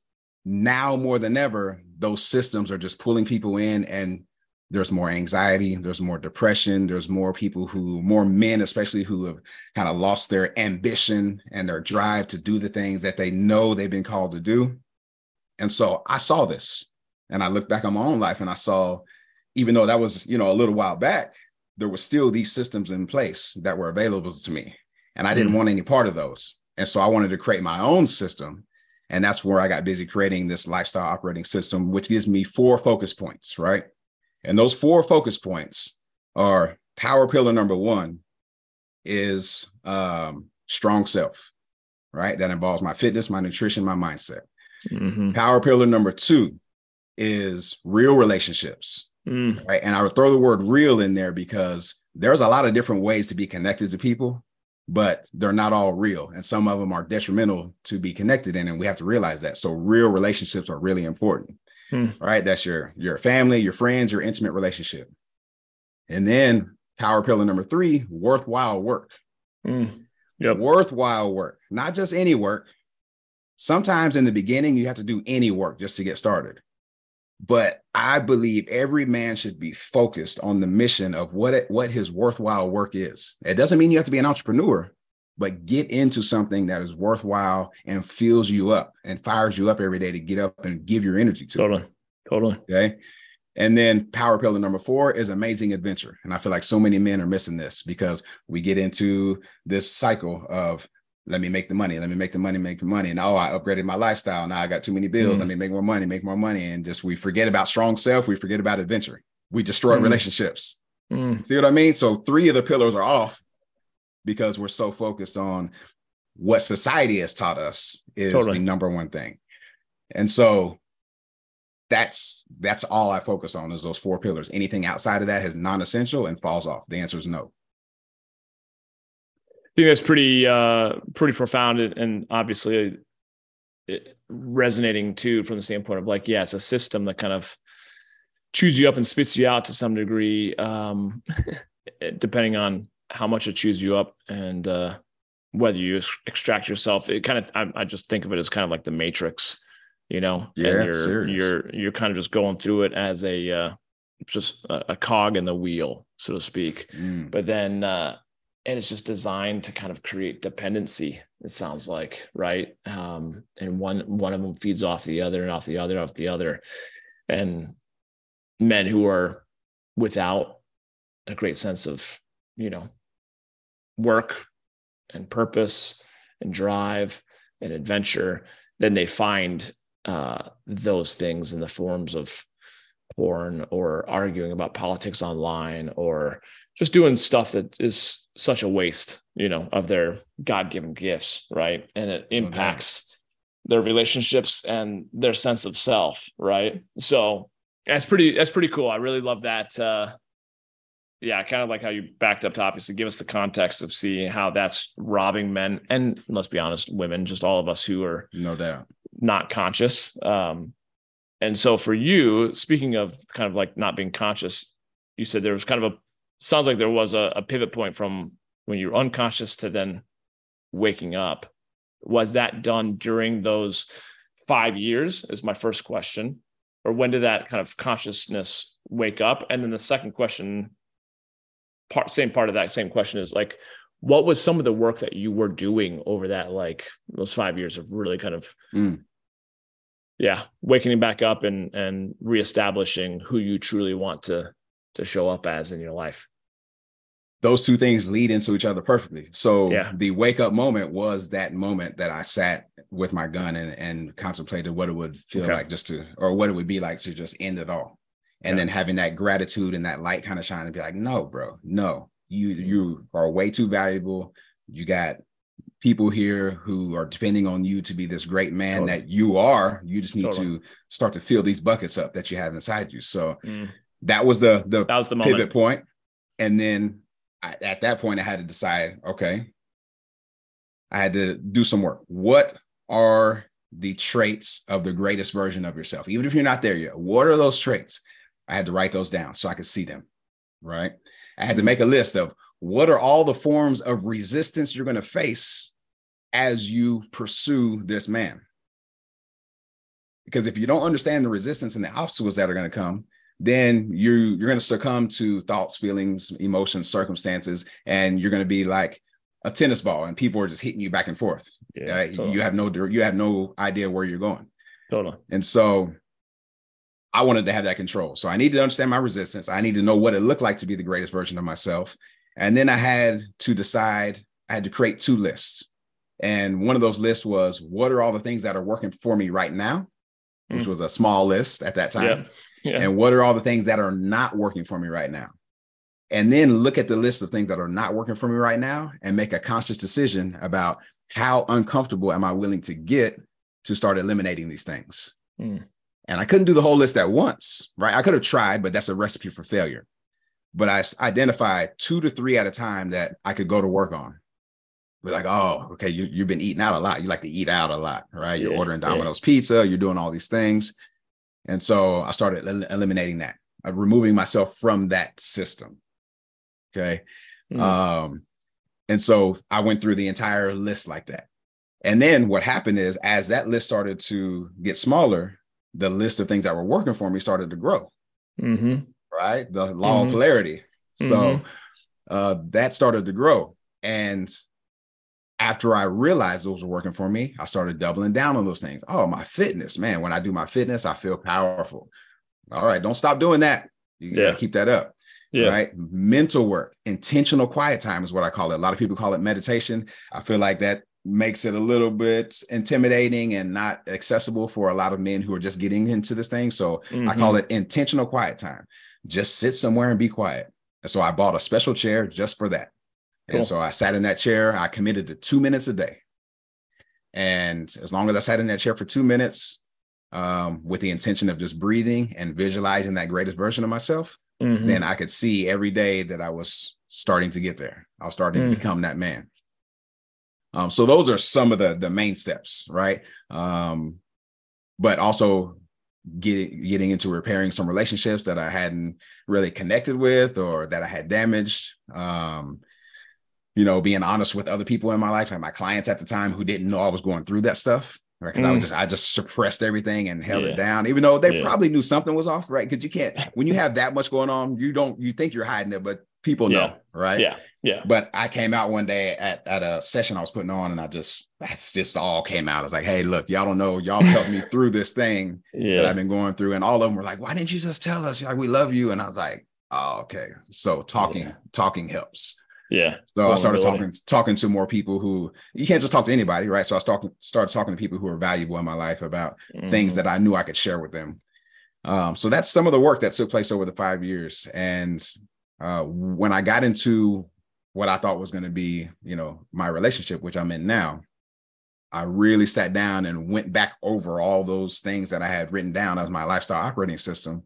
[0.45, 4.23] now more than ever, those systems are just pulling people in and
[4.71, 9.39] there's more anxiety, there's more depression, there's more people who, more men especially, who have
[9.75, 13.73] kind of lost their ambition and their drive to do the things that they know
[13.73, 14.77] they've been called to do.
[15.59, 16.85] And so I saw this
[17.29, 19.01] and I looked back on my own life and I saw,
[19.55, 21.35] even though that was, you know, a little while back,
[21.77, 24.75] there were still these systems in place that were available to me.
[25.17, 25.57] And I didn't mm.
[25.57, 26.57] want any part of those.
[26.77, 28.63] And so I wanted to create my own system.
[29.11, 32.77] And that's where I got busy creating this lifestyle operating system, which gives me four
[32.77, 33.83] focus points, right?
[34.45, 35.99] And those four focus points
[36.33, 38.19] are power pillar number one
[39.03, 41.51] is um, strong self,
[42.13, 42.39] right?
[42.39, 44.41] That involves my fitness, my nutrition, my mindset.
[44.89, 45.33] Mm-hmm.
[45.33, 46.57] Power pillar number two
[47.17, 49.67] is real relationships, mm.
[49.67, 49.81] right?
[49.83, 53.01] And I would throw the word real in there because there's a lot of different
[53.01, 54.41] ways to be connected to people,
[54.87, 56.29] but they're not all real.
[56.29, 58.67] And some of them are detrimental to be connected in.
[58.67, 59.57] And we have to realize that.
[59.57, 61.57] So real relationships are really important.
[61.89, 62.07] Hmm.
[62.19, 62.43] Right.
[62.43, 65.11] That's your your family, your friends, your intimate relationship.
[66.09, 69.11] And then power pillar number three, worthwhile work.
[69.65, 69.85] Hmm.
[70.39, 70.57] Yep.
[70.57, 72.65] Worthwhile work, not just any work.
[73.57, 76.61] Sometimes in the beginning, you have to do any work just to get started.
[77.43, 81.89] But I believe every man should be focused on the mission of what it, what
[81.89, 83.35] his worthwhile work is.
[83.43, 84.91] It doesn't mean you have to be an entrepreneur,
[85.37, 89.81] but get into something that is worthwhile and fills you up and fires you up
[89.81, 91.57] every day to get up and give your energy to.
[91.57, 91.85] Totally.
[92.29, 92.57] Totally.
[92.69, 92.97] Okay.
[93.55, 96.17] And then power pillar number four is amazing adventure.
[96.23, 99.91] And I feel like so many men are missing this because we get into this
[99.91, 100.87] cycle of
[101.27, 103.11] let me make the money, let me make the money, make the money.
[103.11, 104.47] And oh, I upgraded my lifestyle.
[104.47, 105.35] Now I got too many bills.
[105.35, 105.39] Mm.
[105.39, 106.71] Let me make more money, make more money.
[106.71, 109.21] And just we forget about strong self, we forget about adventure.
[109.51, 110.03] We destroy mm.
[110.03, 110.81] relationships.
[111.11, 111.45] Mm.
[111.45, 111.93] See what I mean?
[111.93, 113.41] So three of the pillars are off
[114.25, 115.71] because we're so focused on
[116.35, 118.57] what society has taught us is totally.
[118.57, 119.37] the number one thing.
[120.13, 120.79] And so
[121.89, 124.49] that's that's all I focus on is those four pillars.
[124.53, 126.85] Anything outside of that is non-essential and falls off.
[126.87, 127.51] The answer is no.
[129.71, 132.97] I think that's pretty uh pretty profound and obviously
[133.89, 133.95] uh,
[134.29, 137.55] resonating too from the standpoint of like yeah it's a system that kind of
[138.53, 141.23] chews you up and spits you out to some degree um
[142.17, 144.97] depending on how much it chews you up and uh,
[145.51, 147.09] whether you extract yourself.
[147.09, 149.59] It kind of I, I, just think of it as kind of like the Matrix,
[150.09, 150.47] you know.
[150.55, 151.35] Yeah, and you're serious.
[151.35, 153.69] you're you're kind of just going through it as a uh,
[154.25, 156.89] just a, a, cog in the wheel, so to speak.
[156.95, 157.29] Mm.
[157.29, 158.17] But then uh,
[158.65, 161.19] and it's just designed to kind of create dependency.
[161.41, 165.51] It sounds like right, um, and one one of them feeds off the other and
[165.51, 166.61] off the other, off the other,
[167.27, 167.75] and
[168.59, 169.43] men who are
[169.95, 170.59] without
[171.27, 172.19] a great sense of
[172.57, 172.89] you know
[173.97, 174.45] work
[175.13, 176.01] and purpose
[176.39, 177.21] and drive
[177.61, 178.45] and adventure,
[178.79, 179.71] then they find
[180.05, 182.43] uh, those things in the forms of
[183.15, 186.41] porn or arguing about politics online or
[186.75, 191.89] just doing stuff that is such a waste, you know, of their God-given gifts, right?
[191.95, 193.75] And it impacts okay.
[193.75, 196.83] their relationships and their sense of self, right?
[196.97, 197.49] So
[197.85, 198.89] that's pretty that's pretty cool.
[198.89, 200.13] I really love that uh
[201.19, 203.93] yeah, kind of like how you backed up to obviously give us the context of
[203.93, 208.03] seeing how that's robbing men and let's be honest, women, just all of us who
[208.03, 208.87] are no doubt
[209.19, 210.17] not conscious.
[210.21, 210.73] Um,
[211.39, 214.73] and so for you, speaking of kind of like not being conscious,
[215.17, 215.97] you said there was kind of a
[216.41, 220.03] sounds like there was a, a pivot point from when you were unconscious to then
[220.71, 221.45] waking up.
[222.01, 223.87] Was that done during those
[224.47, 225.23] five years?
[225.29, 226.39] Is my first question.
[226.83, 229.45] Or when did that kind of consciousness wake up?
[229.49, 230.71] And then the second question
[231.91, 233.57] part same part of that same question is like
[233.99, 237.57] what was some of the work that you were doing over that like those five
[237.57, 238.99] years of really kind of mm.
[240.17, 244.51] yeah, waking back up and and reestablishing who you truly want to
[244.95, 246.27] to show up as in your life.
[247.41, 249.29] Those two things lead into each other perfectly.
[249.31, 249.91] So yeah.
[249.95, 254.15] the wake up moment was that moment that I sat with my gun and, and
[254.15, 255.53] contemplated what it would feel okay.
[255.53, 257.97] like just to, or what it would be like to just end it all.
[258.43, 258.61] And yeah.
[258.61, 261.57] then having that gratitude and that light kind of shine and be like, no, bro,
[261.63, 264.33] no, you you are way too valuable.
[264.71, 265.17] You got
[265.81, 268.99] people here who are depending on you to be this great man totally.
[268.99, 269.81] that you are.
[269.83, 270.59] You just need totally.
[270.59, 273.01] to start to fill these buckets up that you have inside you.
[273.01, 273.69] So mm.
[274.03, 275.83] that was the the, that was the pivot point.
[276.39, 277.00] And then
[277.43, 278.99] I, at that point, I had to decide.
[279.05, 279.47] Okay,
[280.91, 282.01] I had to do some work.
[282.07, 286.09] What are the traits of the greatest version of yourself?
[286.09, 288.01] Even if you're not there yet, what are those traits?
[288.47, 290.03] I had to write those down so I could see them.
[290.61, 290.91] Right.
[291.37, 294.85] I had to make a list of what are all the forms of resistance you're
[294.85, 295.71] going to face
[296.33, 298.41] as you pursue this man.
[300.25, 303.05] Because if you don't understand the resistance and the obstacles that are going to come,
[303.43, 308.45] then you you're going to succumb to thoughts, feelings, emotions, circumstances, and you're going to
[308.45, 309.01] be like
[309.43, 311.49] a tennis ball, and people are just hitting you back and forth.
[311.75, 312.31] Yeah, uh, totally.
[312.33, 314.45] You have no you have no idea where you're going.
[314.91, 315.17] Totally.
[315.31, 315.93] And so
[317.13, 318.15] I wanted to have that control.
[318.15, 319.49] So I needed to understand my resistance.
[319.49, 321.97] I need to know what it looked like to be the greatest version of myself.
[322.37, 325.67] And then I had to decide, I had to create two lists.
[326.21, 329.15] And one of those lists was what are all the things that are working for
[329.15, 329.87] me right now,
[330.49, 330.67] which mm.
[330.67, 332.03] was a small list at that time.
[332.03, 332.23] Yeah.
[332.63, 332.81] Yeah.
[332.81, 335.29] And what are all the things that are not working for me right now?
[336.09, 338.59] And then look at the list of things that are not working for me right
[338.59, 340.79] now and make a conscious decision about
[341.13, 343.19] how uncomfortable am I willing to get
[343.65, 345.15] to start eliminating these things.
[345.39, 345.63] Mm.
[346.07, 347.93] And I couldn't do the whole list at once, right?
[347.93, 349.85] I could have tried, but that's a recipe for failure.
[350.53, 353.93] But I identified two to three at a time that I could go to work
[353.93, 354.19] on.
[355.03, 357.01] we're like, oh, okay, you, you've been eating out a lot.
[357.01, 358.39] You like to eat out a lot, right?
[358.39, 359.25] You're yeah, ordering Domino's yeah.
[359.25, 360.75] pizza, you're doing all these things.
[361.47, 365.77] And so I started el- eliminating that, uh, removing myself from that system.
[366.75, 367.01] Okay.
[367.51, 367.59] Mm.
[367.59, 368.21] Um,
[368.87, 371.27] and so I went through the entire list like that.
[371.83, 375.39] And then what happened is, as that list started to get smaller,
[375.73, 377.91] the list of things that were working for me started to grow.
[378.39, 378.81] Mm-hmm.
[379.11, 379.51] Right.
[379.51, 380.07] The law mm-hmm.
[380.07, 380.63] of polarity.
[380.95, 381.45] So mm-hmm.
[382.09, 383.55] uh, that started to grow.
[383.81, 384.31] And
[385.41, 388.83] after I realized those were working for me, I started doubling down on those things.
[388.87, 389.99] Oh, my fitness, man.
[389.99, 391.89] When I do my fitness, I feel powerful.
[392.51, 392.81] All right.
[392.81, 393.67] Don't stop doing that.
[393.97, 394.25] You yeah.
[394.25, 394.95] gotta keep that up.
[395.31, 395.47] Yeah.
[395.47, 395.71] Right.
[395.75, 398.55] Mental work, intentional quiet time is what I call it.
[398.55, 399.87] A lot of people call it meditation.
[400.13, 404.75] I feel like that makes it a little bit intimidating and not accessible for a
[404.75, 406.51] lot of men who are just getting into this thing.
[406.51, 407.09] So mm-hmm.
[407.09, 407.45] I call mm-hmm.
[407.49, 408.65] it intentional quiet time.
[409.07, 410.53] Just sit somewhere and be quiet.
[410.83, 412.69] And so I bought a special chair just for that.
[413.29, 413.37] Cool.
[413.37, 414.55] And so I sat in that chair.
[414.55, 415.97] I committed to two minutes a day.
[417.13, 419.61] And as long as I sat in that chair for two minutes
[420.11, 424.65] um, with the intention of just breathing and visualizing that greatest version of myself, mm-hmm.
[424.65, 427.87] then I could see every day that I was starting to get there.
[427.99, 428.49] I was starting mm.
[428.49, 429.29] to become that man.
[430.53, 433.03] Um, so those are some of the the main steps, right?
[433.29, 433.99] Um,
[434.79, 435.57] but also
[436.19, 440.87] getting getting into repairing some relationships that I hadn't really connected with or that I
[440.87, 441.73] had damaged.
[441.93, 442.59] Um,
[443.55, 446.05] you know, being honest with other people in my life, like my clients at the
[446.05, 447.99] time who didn't know I was going through that stuff.
[448.19, 448.35] Right.
[448.35, 448.47] Cause mm.
[448.47, 450.49] I was just I just suppressed everything and held yeah.
[450.49, 451.41] it down, even though they yeah.
[451.41, 452.69] probably knew something was off, right?
[452.69, 455.43] Because you can't when you have that much going on, you don't you think you're
[455.43, 456.59] hiding it, but people yeah.
[456.59, 457.19] know, right?
[457.19, 457.81] Yeah, yeah.
[457.83, 460.79] But I came out one day at at a session I was putting on, and
[460.79, 462.59] I just that's just all came out.
[462.59, 465.77] I was like, hey, look, y'all don't know, y'all helped me through this thing yeah.
[465.77, 467.81] that I've been going through, and all of them were like, why didn't you just
[467.81, 468.21] tell us?
[468.21, 470.27] Like, we love you, and I was like, oh, okay.
[470.51, 472.40] So talking, talking helps.
[472.71, 472.95] Yeah.
[473.17, 476.47] So I started talking talking to more people who you can't just talk to anybody,
[476.47, 476.65] right?
[476.65, 479.69] So I started started talking to people who are valuable in my life about mm-hmm.
[479.69, 481.19] things that I knew I could share with them.
[481.83, 484.47] Um, so that's some of the work that took place over the five years.
[484.53, 485.05] And
[485.59, 487.27] uh, when I got into
[487.73, 491.01] what I thought was going to be, you know, my relationship, which I'm in now,
[491.91, 495.73] I really sat down and went back over all those things that I had written
[495.73, 497.43] down as my lifestyle operating system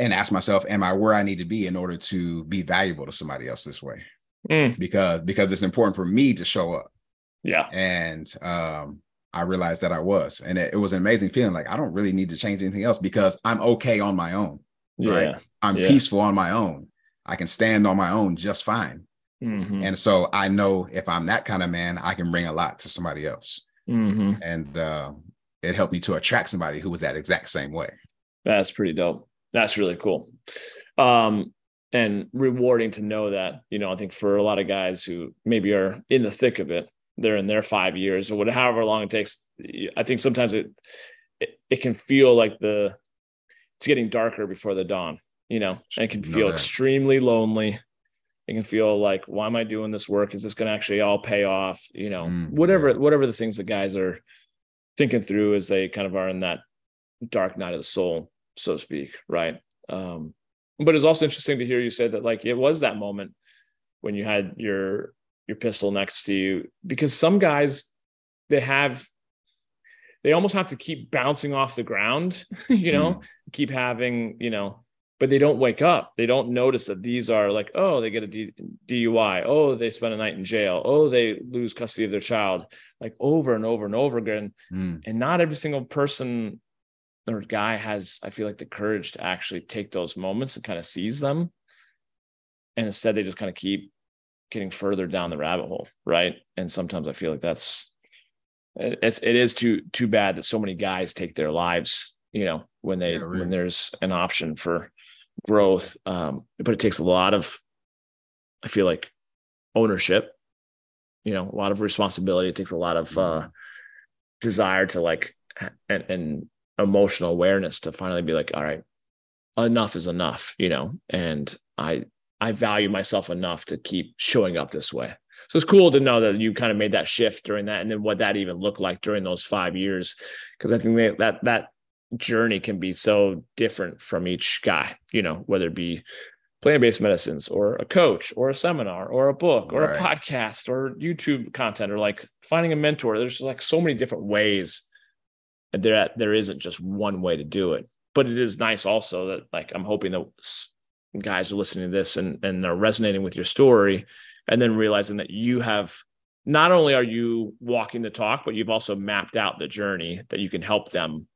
[0.00, 3.06] and ask myself, am I where I need to be in order to be valuable
[3.06, 4.02] to somebody else this way?
[4.50, 4.78] Mm.
[4.78, 6.90] Because because it's important for me to show up.
[7.42, 7.68] Yeah.
[7.72, 9.00] And um
[9.32, 10.40] I realized that I was.
[10.40, 11.52] And it, it was an amazing feeling.
[11.52, 14.60] Like I don't really need to change anything else because I'm okay on my own.
[14.98, 15.14] Yeah.
[15.14, 15.36] Right.
[15.62, 15.88] I'm yeah.
[15.88, 16.88] peaceful on my own.
[17.24, 19.06] I can stand on my own just fine.
[19.42, 19.84] Mm-hmm.
[19.84, 22.80] And so I know if I'm that kind of man, I can bring a lot
[22.80, 23.64] to somebody else.
[23.88, 24.34] Mm-hmm.
[24.42, 25.12] And uh,
[25.62, 27.90] it helped me to attract somebody who was that exact same way.
[28.44, 29.28] That's pretty dope.
[29.52, 30.30] That's really cool.
[30.98, 31.52] Um,
[31.92, 35.34] and rewarding to know that, you know, I think for a lot of guys who
[35.44, 38.84] maybe are in the thick of it, they're in their five years or whatever, however
[38.84, 39.44] long it takes.
[39.96, 40.70] I think sometimes it,
[41.40, 42.94] it, it can feel like the
[43.78, 47.80] it's getting darker before the dawn, you know, and it can feel extremely lonely.
[48.46, 50.34] It can feel like, why am I doing this work?
[50.34, 51.82] Is this going to actually all pay off?
[51.94, 52.96] You know, mm, whatever, yeah.
[52.96, 54.20] whatever the things the guys are
[54.98, 56.58] thinking through as they kind of are in that
[57.26, 59.10] dark night of the soul, so to speak.
[59.28, 59.60] Right.
[59.88, 60.34] Um,
[60.78, 63.34] but it's also interesting to hear you say that like it was that moment
[64.00, 65.12] when you had your
[65.46, 67.84] your pistol next to you because some guys
[68.48, 69.06] they have
[70.22, 73.22] they almost have to keep bouncing off the ground, you know, mm.
[73.52, 74.84] keep having, you know,
[75.18, 76.12] but they don't wake up.
[76.16, 78.54] They don't notice that these are like, oh, they get a D-
[78.86, 79.44] DUI.
[79.44, 80.82] Oh, they spend a night in jail.
[80.84, 82.66] Oh, they lose custody of their child,
[83.00, 84.52] like over and over and over again.
[84.72, 85.02] Mm.
[85.06, 86.60] And not every single person
[87.28, 90.78] or guy has, I feel like, the courage to actually take those moments and kind
[90.78, 91.50] of seize them.
[92.76, 93.92] And instead, they just kind of keep
[94.50, 95.88] getting further down the rabbit hole.
[96.04, 96.36] Right.
[96.56, 97.90] And sometimes I feel like that's,
[98.76, 102.64] it's it is too too bad that so many guys take their lives you know
[102.82, 103.40] when they yeah, really.
[103.40, 104.90] when there's an option for
[105.46, 107.56] growth um but it takes a lot of
[108.62, 109.10] i feel like
[109.74, 110.32] ownership
[111.24, 113.48] you know a lot of responsibility it takes a lot of uh
[114.40, 115.34] desire to like
[115.88, 116.46] and, and
[116.82, 118.82] emotional awareness to finally be like all right
[119.56, 122.02] enough is enough you know and i
[122.40, 125.14] i value myself enough to keep showing up this way
[125.48, 127.90] so it's cool to know that you kind of made that shift during that, and
[127.90, 130.14] then what that even looked like during those five years,
[130.56, 131.68] because I think that that that
[132.16, 134.96] journey can be so different from each guy.
[135.12, 136.04] You know, whether it be
[136.62, 139.96] plant-based medicines or a coach or a seminar or a book or right.
[139.96, 143.18] a podcast or YouTube content or like finding a mentor.
[143.18, 144.82] There's like so many different ways.
[145.72, 147.88] There, there isn't just one way to do it.
[148.14, 150.26] But it is nice also that like I'm hoping that
[151.22, 154.06] guys are listening to this and and they're resonating with your story
[154.48, 155.96] and then realizing that you have
[156.44, 160.40] not only are you walking the talk, but you've also mapped out the journey that
[160.40, 161.26] you can help them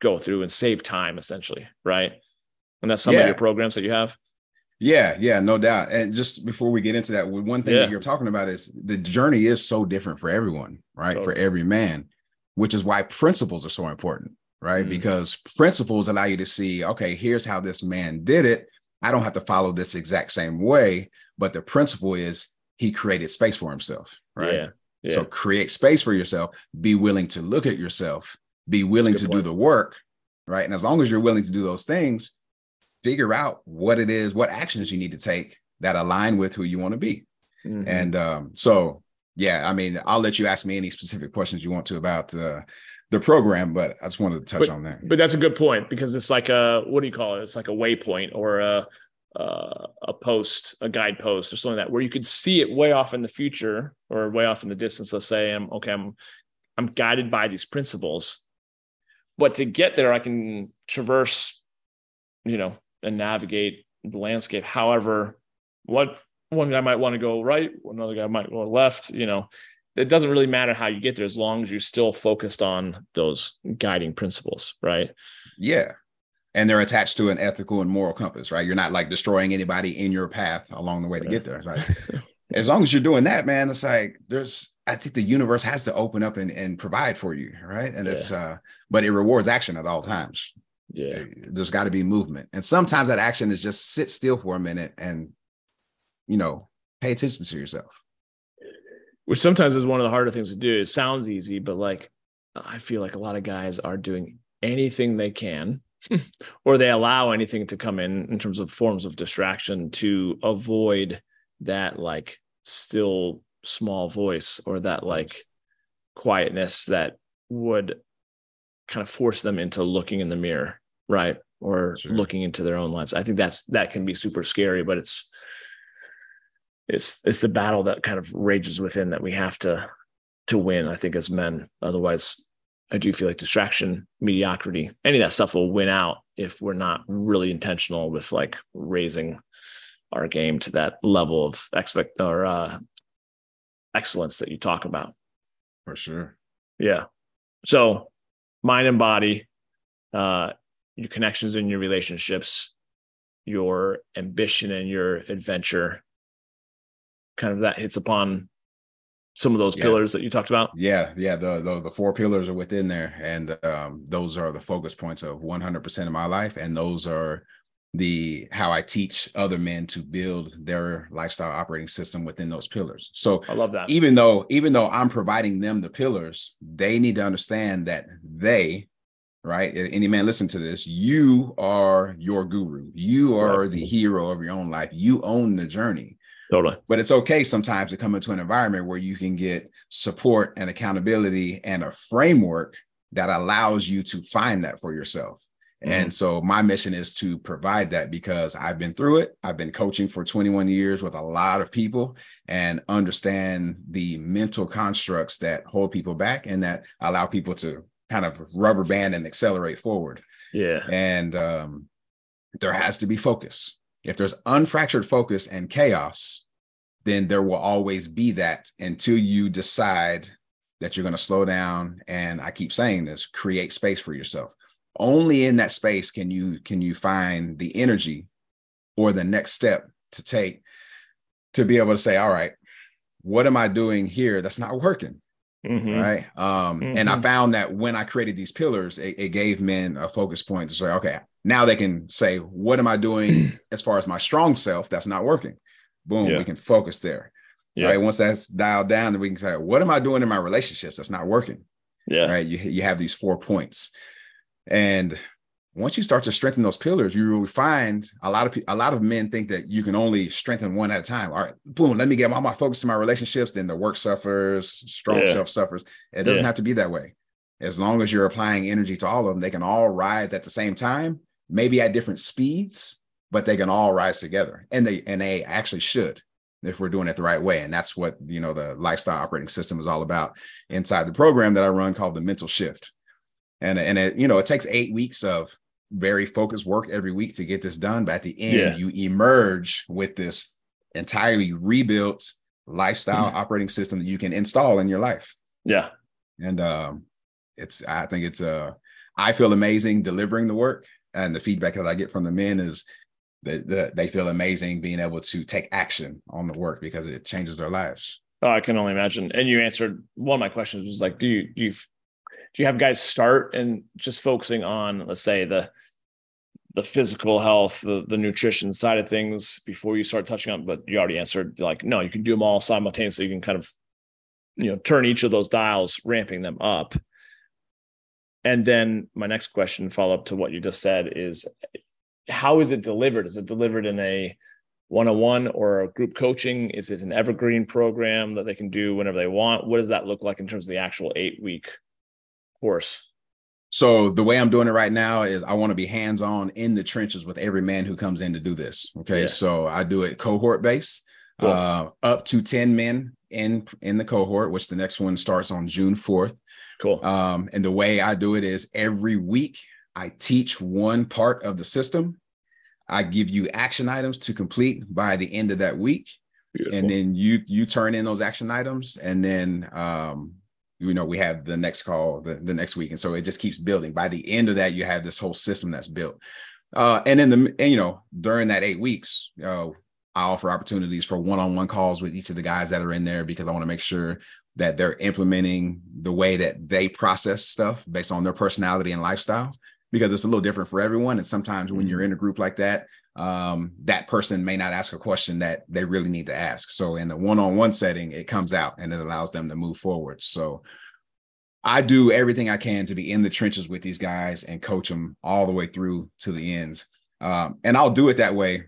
[0.00, 2.12] go through and save time essentially, right?
[2.80, 3.20] And that's some yeah.
[3.20, 4.16] of your programs that you have.
[4.80, 5.92] Yeah, yeah, no doubt.
[5.92, 7.82] And just before we get into that, one thing yeah.
[7.82, 11.14] that you're talking about is the journey is so different for everyone, right?
[11.14, 11.34] Totally.
[11.34, 12.08] For every man,
[12.54, 14.86] which is why principles are so important, right?
[14.86, 14.90] Mm.
[14.90, 18.68] Because principles allow you to see, okay, here's how this man did it.
[19.02, 23.28] I don't have to follow this exact same way, but the principle is he created
[23.28, 24.54] space for himself, right?
[24.54, 24.68] Yeah,
[25.02, 25.14] yeah.
[25.14, 28.36] So create space for yourself, be willing to look at yourself,
[28.68, 29.32] be willing to point.
[29.32, 29.96] do the work,
[30.46, 30.64] right?
[30.64, 32.36] And as long as you're willing to do those things,
[33.02, 36.62] figure out what it is, what actions you need to take that align with who
[36.62, 37.24] you want to be.
[37.64, 37.84] Mm-hmm.
[37.86, 39.02] And um, so,
[39.36, 42.34] yeah, I mean, I'll let you ask me any specific questions you want to about
[42.34, 42.60] uh,
[43.10, 45.06] the program, but I just wanted to touch but, on that.
[45.08, 47.42] But that's a good point because it's like a what do you call it?
[47.42, 48.86] It's like a waypoint or a
[49.34, 52.92] uh, a post, a guidepost, or something like that, where you could see it way
[52.92, 55.12] off in the future or way off in the distance.
[55.12, 55.92] Let's say I'm okay.
[55.92, 56.14] I'm
[56.76, 58.40] I'm guided by these principles,
[59.38, 61.60] but to get there, I can traverse,
[62.44, 64.64] you know, and navigate the landscape.
[64.64, 65.38] However,
[65.84, 66.18] what
[66.52, 69.10] one guy might want to go right, another guy might go left.
[69.10, 69.48] You know,
[69.96, 73.06] it doesn't really matter how you get there as long as you're still focused on
[73.14, 75.10] those guiding principles, right?
[75.58, 75.92] Yeah.
[76.54, 78.66] And they're attached to an ethical and moral compass, right?
[78.66, 81.62] You're not like destroying anybody in your path along the way to get there.
[81.64, 81.84] Right.
[82.54, 85.84] as long as you're doing that, man, it's like there's I think the universe has
[85.84, 87.92] to open up and, and provide for you, right?
[87.94, 88.12] And yeah.
[88.12, 88.56] it's uh,
[88.90, 90.52] but it rewards action at all times.
[90.92, 91.24] Yeah.
[91.36, 92.48] There's got to be movement.
[92.52, 95.30] And sometimes that action is just sit still for a minute and
[96.26, 96.68] you know,
[97.00, 98.02] pay attention to yourself
[99.24, 100.80] which sometimes is one of the harder things to do.
[100.80, 102.10] It sounds easy, but like
[102.54, 105.80] I feel like a lot of guys are doing anything they can
[106.64, 111.20] or they allow anything to come in in terms of forms of distraction to avoid
[111.60, 115.44] that like still small voice or that like
[116.14, 117.16] quietness that
[117.48, 117.96] would
[118.88, 122.12] kind of force them into looking in the mirror right or sure.
[122.12, 125.30] looking into their own lives i think that's that can be super scary but it's
[126.88, 129.88] it's it's the battle that kind of rages within that we have to
[130.48, 131.68] to win i think as men.
[131.80, 132.44] Otherwise
[132.90, 136.72] i do feel like distraction mediocrity any of that stuff will win out if we're
[136.72, 139.38] not really intentional with like raising
[140.12, 142.78] our game to that level of expect or uh
[143.94, 145.12] excellence that you talk about.
[145.84, 146.36] For sure.
[146.78, 147.04] Yeah.
[147.64, 148.08] So
[148.62, 149.46] mind and body
[150.12, 150.52] uh
[150.96, 152.74] your connections and your relationships
[153.44, 156.02] your ambition and your adventure
[157.36, 158.48] kind of that hits upon
[159.34, 159.82] some of those yeah.
[159.82, 163.14] pillars that you talked about yeah yeah the, the, the four pillars are within there
[163.20, 167.44] and um, those are the focus points of 100% of my life and those are
[167.94, 173.10] the how i teach other men to build their lifestyle operating system within those pillars
[173.12, 177.16] so i love that even though even though i'm providing them the pillars they need
[177.16, 178.88] to understand that they
[179.44, 179.72] right?
[179.74, 180.86] Any man listen to this.
[180.86, 182.90] You are your guru.
[182.94, 183.70] You are right.
[183.70, 184.90] the hero of your own life.
[184.92, 186.16] You own the journey.
[186.52, 186.76] Totally.
[186.86, 190.68] But it's okay sometimes to come into an environment where you can get support and
[190.68, 192.76] accountability and a framework
[193.12, 195.42] that allows you to find that for yourself.
[195.82, 195.92] Mm-hmm.
[195.92, 199.34] And so my mission is to provide that because I've been through it.
[199.42, 204.66] I've been coaching for 21 years with a lot of people and understand the mental
[204.66, 209.26] constructs that hold people back and that allow people to kind of rubber band and
[209.26, 210.22] accelerate forward.
[210.52, 210.80] Yeah.
[210.90, 211.86] And um,
[212.60, 213.78] there has to be focus.
[214.04, 216.46] If there's unfractured focus and chaos,
[217.04, 220.28] then there will always be that until you decide
[220.80, 222.00] that you're going to slow down.
[222.08, 224.54] And I keep saying this create space for yourself
[224.98, 228.26] only in that space can you can you find the energy
[228.96, 230.62] or the next step to take
[231.54, 232.52] to be able to say all right
[233.22, 235.20] what am i doing here that's not working
[235.66, 235.98] mm-hmm.
[235.98, 236.98] right um mm-hmm.
[236.98, 237.22] and i mm-hmm.
[237.22, 240.76] found that when i created these pillars it, it, gave men a focus point to
[240.76, 244.56] say okay now they can say what am i doing as far as my strong
[244.56, 245.56] self that's not working
[246.06, 246.38] boom yeah.
[246.38, 247.32] we can focus there
[247.74, 247.86] yeah.
[247.86, 250.36] right once that's dialed down then we can say what am i doing in my
[250.36, 251.64] relationships that's not working
[252.06, 253.90] yeah right you, you have these four points
[254.66, 255.18] and
[255.74, 258.92] once you start to strengthen those pillars, you will find a lot of a lot
[258.92, 261.32] of men think that you can only strengthen one at a time.
[261.32, 263.52] All right, boom, let me get all my focus in my relationships.
[263.52, 265.32] Then the work suffers, strong yeah.
[265.32, 265.84] self suffers.
[266.12, 266.46] It doesn't yeah.
[266.46, 267.14] have to be that way.
[267.60, 270.42] As long as you're applying energy to all of them, they can all rise at
[270.42, 272.98] the same time, maybe at different speeds,
[273.30, 274.66] but they can all rise together.
[274.70, 276.20] And they and they actually should
[276.62, 277.60] if we're doing it the right way.
[277.60, 280.36] And that's what you know the lifestyle operating system is all about
[280.70, 282.92] inside the program that I run called the mental shift
[283.62, 285.56] and and it you know it takes eight weeks of
[285.92, 288.76] very focused work every week to get this done but at the end yeah.
[288.76, 290.54] you emerge with this
[290.94, 292.32] entirely rebuilt
[292.66, 293.36] lifestyle mm-hmm.
[293.36, 295.34] operating system that you can install in your life
[295.64, 295.88] yeah
[296.40, 297.04] and um
[297.56, 298.72] it's i think it's uh
[299.16, 302.58] i feel amazing delivering the work and the feedback that i get from the men
[302.60, 302.84] is
[303.42, 307.24] that the, they feel amazing being able to take action on the work because it
[307.24, 308.20] changes their lives.
[308.40, 309.30] Oh, I can only imagine.
[309.32, 312.66] And you answered one of my questions was like, do you do you do you
[312.66, 315.70] have guys start and just focusing on let's say the
[316.74, 320.80] the physical health the, the nutrition side of things before you start touching on but
[320.86, 323.26] you already answered like no you can do them all simultaneously.
[323.26, 323.68] You can kind of
[324.56, 326.94] you know turn each of those dials ramping them up
[328.44, 331.46] and then my next question follow up to what you just said is
[332.28, 334.36] how is it delivered is it delivered in a
[334.88, 339.18] one-on-one or a group coaching is it an evergreen program that they can do whenever
[339.18, 341.68] they want what does that look like in terms of the actual eight week
[342.62, 343.02] course.
[343.68, 346.74] So the way I'm doing it right now is I want to be hands-on in
[346.74, 348.90] the trenches with every man who comes in to do this.
[348.98, 349.22] Okay.
[349.22, 349.26] Yeah.
[349.26, 351.04] So I do it cohort based,
[351.40, 351.50] cool.
[351.50, 355.66] uh, up to 10 men in in the cohort, which the next one starts on
[355.66, 356.36] June 4th.
[356.82, 357.04] Cool.
[357.04, 359.56] Um, and the way I do it is every week
[359.94, 362.18] I teach one part of the system.
[362.88, 366.10] I give you action items to complete by the end of that week.
[366.52, 366.78] Beautiful.
[366.80, 370.34] And then you you turn in those action items and then um,
[370.80, 373.40] you know we have the next call the, the next week and so it just
[373.40, 376.20] keeps building by the end of that you have this whole system that's built
[376.74, 379.68] uh, and then the and, you know during that eight weeks uh,
[380.14, 383.24] i offer opportunities for one-on-one calls with each of the guys that are in there
[383.24, 384.18] because i want to make sure
[384.56, 389.54] that they're implementing the way that they process stuff based on their personality and lifestyle
[389.92, 392.06] because it's a little different for everyone and sometimes when you're mm-hmm.
[392.06, 395.84] in a group like that um, that person may not ask a question that they
[395.84, 396.70] really need to ask.
[396.70, 400.22] So in the one-on-one setting, it comes out and it allows them to move forward.
[400.22, 400.62] So
[401.62, 404.88] I do everything I can to be in the trenches with these guys and coach
[404.88, 406.86] them all the way through to the ends.
[407.20, 408.64] Um, and I'll do it that way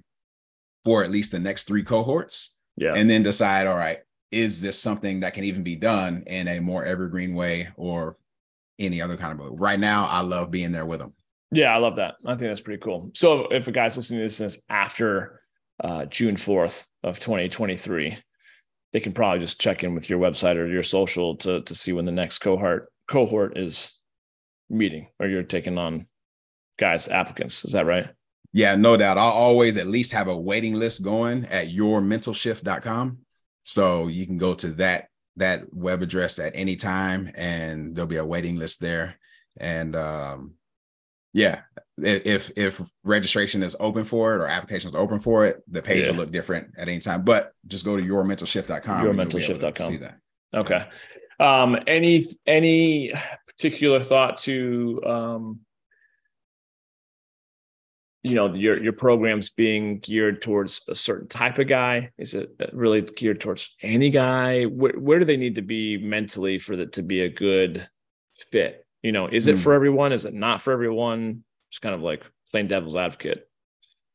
[0.85, 2.55] for at least the next three cohorts.
[2.77, 2.95] Yeah.
[2.95, 4.01] And then decide, all right,
[4.31, 8.17] is this something that can even be done in a more evergreen way or
[8.79, 9.53] any other kind of way?
[9.53, 11.13] Right now, I love being there with them.
[11.51, 12.17] Yeah, I love that.
[12.27, 13.11] I think that's pretty cool.
[13.15, 15.41] So if a guy's listening to this after
[15.83, 18.19] uh, June 4th of 2023,
[18.93, 21.93] they can probably just check in with your website or your social to to see
[21.93, 23.93] when the next cohort cohort is
[24.71, 26.07] meeting or you're taking on
[26.79, 27.65] guys applicants.
[27.65, 28.09] Is that right?
[28.53, 29.19] Yeah, no doubt.
[29.19, 33.19] I'll always at least have a waiting list going at yourmentalshift.com.
[33.65, 38.19] So you can go to that that web address at any time and there'll be
[38.19, 39.17] a waiting list there.
[39.57, 40.55] And um,
[41.33, 41.63] yeah,
[41.99, 46.11] if if registration is open for it or applications open for it, the page yeah.
[46.11, 47.23] will look different at any time.
[47.23, 49.07] But just go to yourmentalshift.com.
[49.07, 49.89] Yourmentalshift.com.
[49.89, 50.19] See that.
[50.55, 50.85] Okay.
[51.41, 53.13] Um, any any
[53.47, 55.61] particular thought to um,
[58.25, 62.11] you know your your programs being geared towards a certain type of guy?
[62.17, 64.65] Is it really geared towards any guy?
[64.65, 67.87] Where where do they need to be mentally for that to be a good
[68.35, 69.63] fit You know, is it mm.
[69.63, 70.13] for everyone?
[70.13, 71.45] Is it not for everyone?
[71.71, 73.47] Just kind of like playing devil's advocate.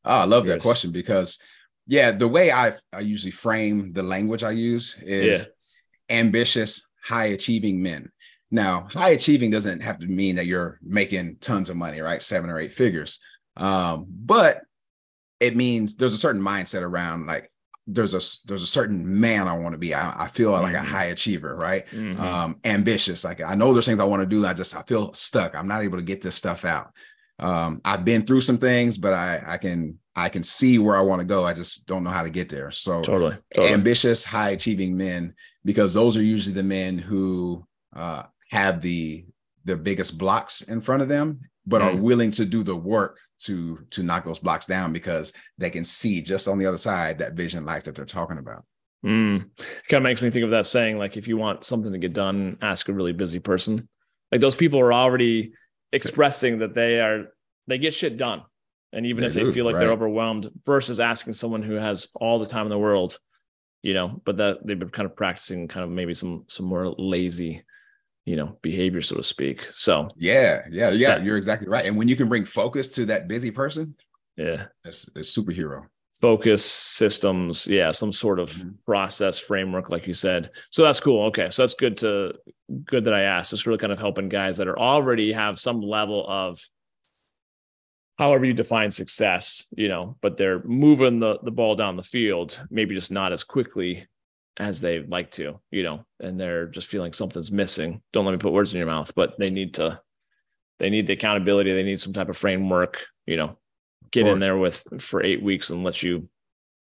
[0.04, 1.38] Oh, I love that question because
[1.86, 6.18] yeah, the way I I usually frame the language I use is yeah.
[6.18, 8.10] ambitious, high achieving men.
[8.50, 12.20] Now, high achieving doesn't have to mean that you're making tons of money, right?
[12.20, 13.20] Seven or eight figures.
[13.56, 14.62] Um, but
[15.40, 17.50] it means there's a certain mindset around like
[17.86, 19.94] there's a there's a certain man I want to be.
[19.94, 20.62] I, I feel mm-hmm.
[20.62, 20.86] like a mm-hmm.
[20.86, 21.86] high achiever, right?
[21.88, 22.20] Mm-hmm.
[22.20, 23.24] Um, ambitious.
[23.24, 24.46] Like I know there's things I want to do.
[24.46, 25.54] I just I feel stuck.
[25.54, 26.94] I'm not able to get this stuff out.
[27.38, 31.00] Um, I've been through some things, but I I can I can see where I
[31.00, 31.44] want to go.
[31.44, 32.70] I just don't know how to get there.
[32.70, 33.72] So totally, totally.
[33.72, 35.34] ambitious, high achieving men,
[35.64, 39.24] because those are usually the men who uh, have the
[39.64, 41.86] the biggest blocks in front of them, but mm.
[41.86, 45.84] are willing to do the work to to knock those blocks down because they can
[45.84, 48.64] see just on the other side that vision life that they're talking about.
[49.04, 49.50] Mm.
[49.88, 52.12] Kind of makes me think of that saying, like if you want something to get
[52.12, 53.88] done, ask a really busy person.
[54.30, 55.52] Like those people are already
[55.92, 57.32] expressing that they are
[57.66, 58.42] they get shit done.
[58.92, 59.80] And even they if they feel like right.
[59.80, 63.18] they're overwhelmed, versus asking someone who has all the time in the world,
[63.82, 66.92] you know, but that they've been kind of practicing kind of maybe some some more
[66.98, 67.64] lazy
[68.30, 69.66] you know behavior so to speak.
[69.72, 71.84] So yeah yeah yeah that, you're exactly right.
[71.84, 73.96] And when you can bring focus to that busy person
[74.36, 74.66] yeah.
[74.84, 75.86] that's a superhero.
[76.20, 78.70] Focus systems yeah some sort of mm-hmm.
[78.86, 80.50] process framework like you said.
[80.70, 81.24] So that's cool.
[81.26, 82.34] Okay so that's good to
[82.84, 83.52] good that i asked.
[83.52, 86.60] It's really kind of helping guys that are already have some level of
[88.16, 92.62] however you define success you know but they're moving the the ball down the field
[92.70, 94.06] maybe just not as quickly
[94.56, 98.02] as they like to, you know, and they're just feeling something's missing.
[98.12, 100.00] Don't let me put words in your mouth, but they need to,
[100.78, 101.72] they need the accountability.
[101.72, 103.58] They need some type of framework, you know,
[104.10, 106.28] get in there with for eight weeks and let you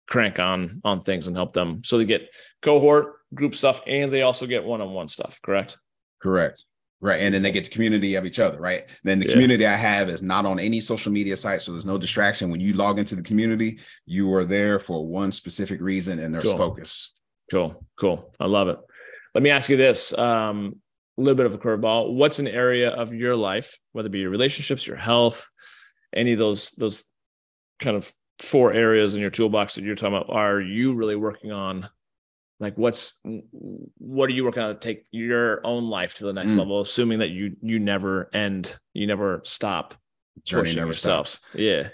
[0.09, 1.83] crank on on things and help them.
[1.85, 5.79] So they get cohort group stuff and they also get one-on-one stuff, correct?
[6.21, 6.65] Correct.
[7.01, 7.21] Right.
[7.21, 8.61] And then they get the community of each other.
[8.61, 8.89] Right.
[9.03, 9.33] Then the yeah.
[9.33, 11.61] community I have is not on any social media site.
[11.61, 12.51] So there's no distraction.
[12.51, 16.45] When you log into the community, you are there for one specific reason and there's
[16.45, 16.57] cool.
[16.57, 17.15] focus.
[17.53, 17.85] Cool.
[18.01, 18.33] Cool.
[18.41, 18.79] I love it.
[19.35, 20.17] Let me ask you this.
[20.17, 20.81] Um,
[21.19, 22.15] a little bit of a curveball.
[22.15, 25.45] What's an area of your life, whether it be your relationships, your health,
[26.15, 27.05] any of those those
[27.79, 31.53] kind of four areas in your toolbox that you're talking about, are you really working
[31.53, 31.91] on?
[32.59, 33.21] Like what's
[33.99, 36.61] what are you working on to take your own life to the next mm.
[36.61, 39.95] level, assuming that you you never end, you never stop
[40.43, 41.29] journey never yourself.
[41.29, 41.55] stops.
[41.55, 41.89] Yeah.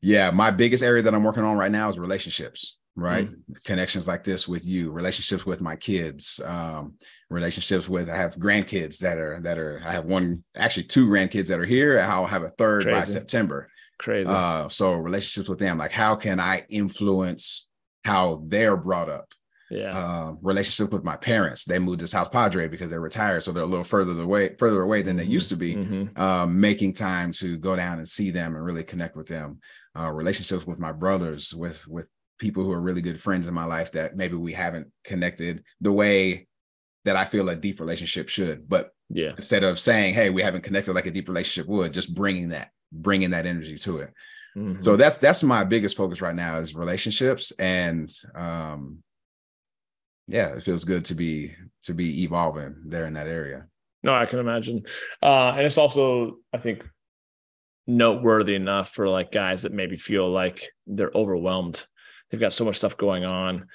[0.00, 0.30] Yeah.
[0.30, 3.52] My biggest area that I'm working on right now is relationships right mm-hmm.
[3.64, 6.94] connections like this with you relationships with my kids um,
[7.28, 11.48] relationships with i have grandkids that are that are i have one actually two grandkids
[11.48, 12.98] that are here i'll have a third Crazy.
[12.98, 13.68] by september
[13.98, 14.30] Crazy.
[14.30, 17.68] Uh, so relationships with them like how can i influence
[18.04, 19.32] how they're brought up
[19.70, 23.52] yeah uh, relationship with my parents they moved to south padre because they're retired so
[23.52, 25.26] they're a little further away further away than mm-hmm.
[25.26, 26.20] they used to be mm-hmm.
[26.20, 29.60] um, making time to go down and see them and really connect with them
[29.98, 32.08] uh, relationships with my brothers with with
[32.40, 35.92] people who are really good friends in my life that maybe we haven't connected the
[35.92, 36.48] way
[37.04, 38.68] that I feel a deep relationship should.
[38.68, 42.14] But yeah, instead of saying, "Hey, we haven't connected like a deep relationship would," just
[42.14, 44.12] bringing that, bringing that energy to it.
[44.56, 44.80] Mm-hmm.
[44.80, 49.02] So that's that's my biggest focus right now is relationships, and um,
[50.26, 53.66] yeah, it feels good to be to be evolving there in that area.
[54.02, 54.82] No, I can imagine,
[55.22, 56.84] uh, and it's also I think
[57.86, 61.84] noteworthy enough for like guys that maybe feel like they're overwhelmed
[62.30, 63.66] they've got so much stuff going on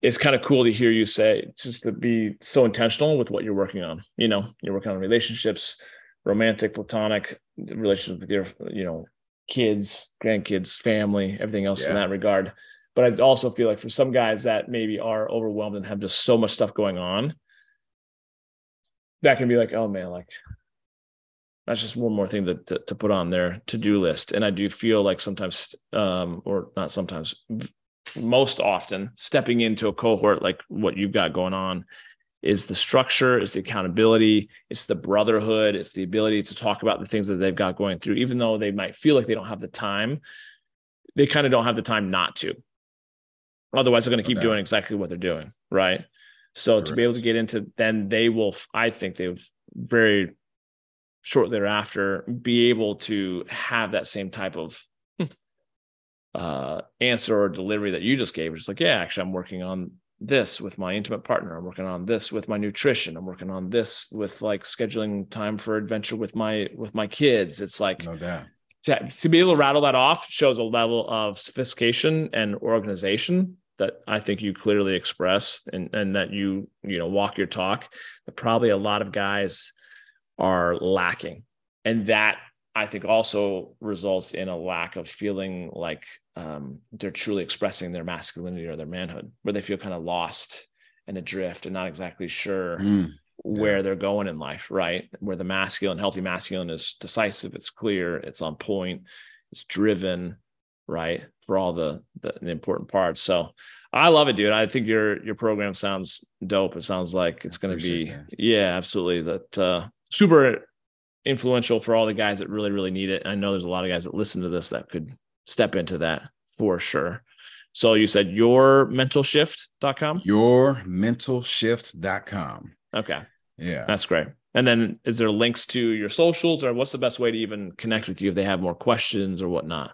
[0.00, 3.44] it's kind of cool to hear you say just to be so intentional with what
[3.44, 5.80] you're working on you know you're working on relationships
[6.24, 9.04] romantic platonic relationships with your you know
[9.48, 11.90] kids grandkids family everything else yeah.
[11.90, 12.52] in that regard
[12.94, 16.24] but i also feel like for some guys that maybe are overwhelmed and have just
[16.24, 17.34] so much stuff going on
[19.22, 20.28] that can be like oh man like
[21.68, 24.32] that's just one more thing to, to, to put on their to-do list.
[24.32, 27.34] And i do feel like sometimes um, or not sometimes
[28.16, 31.84] most often stepping into a cohort like what you've got going on
[32.40, 37.00] is the structure is the accountability it's the brotherhood it's the ability to talk about
[37.00, 39.48] the things that they've got going through even though they might feel like they don't
[39.48, 40.20] have the time
[41.16, 42.54] they kind of don't have the time not to.
[43.76, 44.46] Otherwise they're going to keep okay.
[44.46, 46.06] doing exactly what they're doing right?
[46.54, 50.34] So to be able to get into then they will i think they've very
[51.28, 54.82] shortly thereafter be able to have that same type of
[56.34, 58.54] uh, answer or delivery that you just gave.
[58.54, 61.54] It's like, yeah, actually, I'm working on this with my intimate partner.
[61.54, 63.14] I'm working on this with my nutrition.
[63.14, 67.60] I'm working on this with like scheduling time for adventure with my with my kids.
[67.60, 68.44] It's like no doubt.
[68.84, 73.58] To, to be able to rattle that off shows a level of sophistication and organization
[73.76, 77.84] that I think you clearly express and, and that you, you know, walk your talk.
[78.24, 79.72] That probably a lot of guys
[80.38, 81.44] are lacking.
[81.84, 82.38] And that
[82.74, 86.04] I think also results in a lack of feeling like
[86.36, 90.68] um, they're truly expressing their masculinity or their manhood, where they feel kind of lost
[91.06, 95.08] and adrift and not exactly sure mm, where they're going in life, right?
[95.18, 99.02] Where the masculine, healthy masculine is decisive, it's clear, it's on point,
[99.50, 100.36] it's driven,
[100.86, 101.24] right?
[101.46, 103.20] For all the, the, the important parts.
[103.20, 103.48] So
[103.92, 104.52] I love it, dude.
[104.52, 106.76] I think your your program sounds dope.
[106.76, 108.26] It sounds like it's going to be, that.
[108.38, 109.22] yeah, absolutely.
[109.22, 110.66] That uh, super
[111.24, 113.24] influential for all the guys that really, really need it.
[113.26, 115.14] I know there's a lot of guys that listen to this that could
[115.46, 117.22] step into that for sure.
[117.72, 120.22] So you said yourmentalshift.com?
[120.26, 122.72] Yourmentalshift.com.
[122.94, 123.20] Okay.
[123.58, 123.84] Yeah.
[123.86, 124.28] That's great.
[124.54, 127.72] And then is there links to your socials or what's the best way to even
[127.72, 129.92] connect with you if they have more questions or whatnot?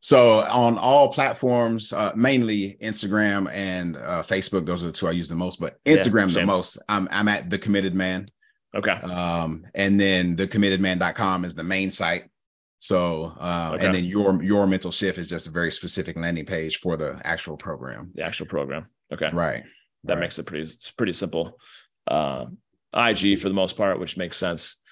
[0.00, 5.12] So on all platforms, uh, mainly Instagram and uh, Facebook, those are the two I
[5.12, 6.78] use the most, but Instagram yeah, the most.
[6.88, 8.26] I'm I'm at the committed man.
[8.74, 8.92] Okay.
[8.92, 12.24] Um, and then thecommittedman.com is the main site.
[12.78, 13.86] So, uh, okay.
[13.86, 17.20] and then your your mental shift is just a very specific landing page for the
[17.24, 18.12] actual program.
[18.14, 18.86] The actual program.
[19.12, 19.30] Okay.
[19.32, 19.64] Right.
[20.04, 20.20] That right.
[20.20, 20.64] makes it pretty.
[20.64, 21.58] It's pretty simple.
[22.06, 22.46] Uh,
[22.94, 24.82] IG for the most part, which makes sense.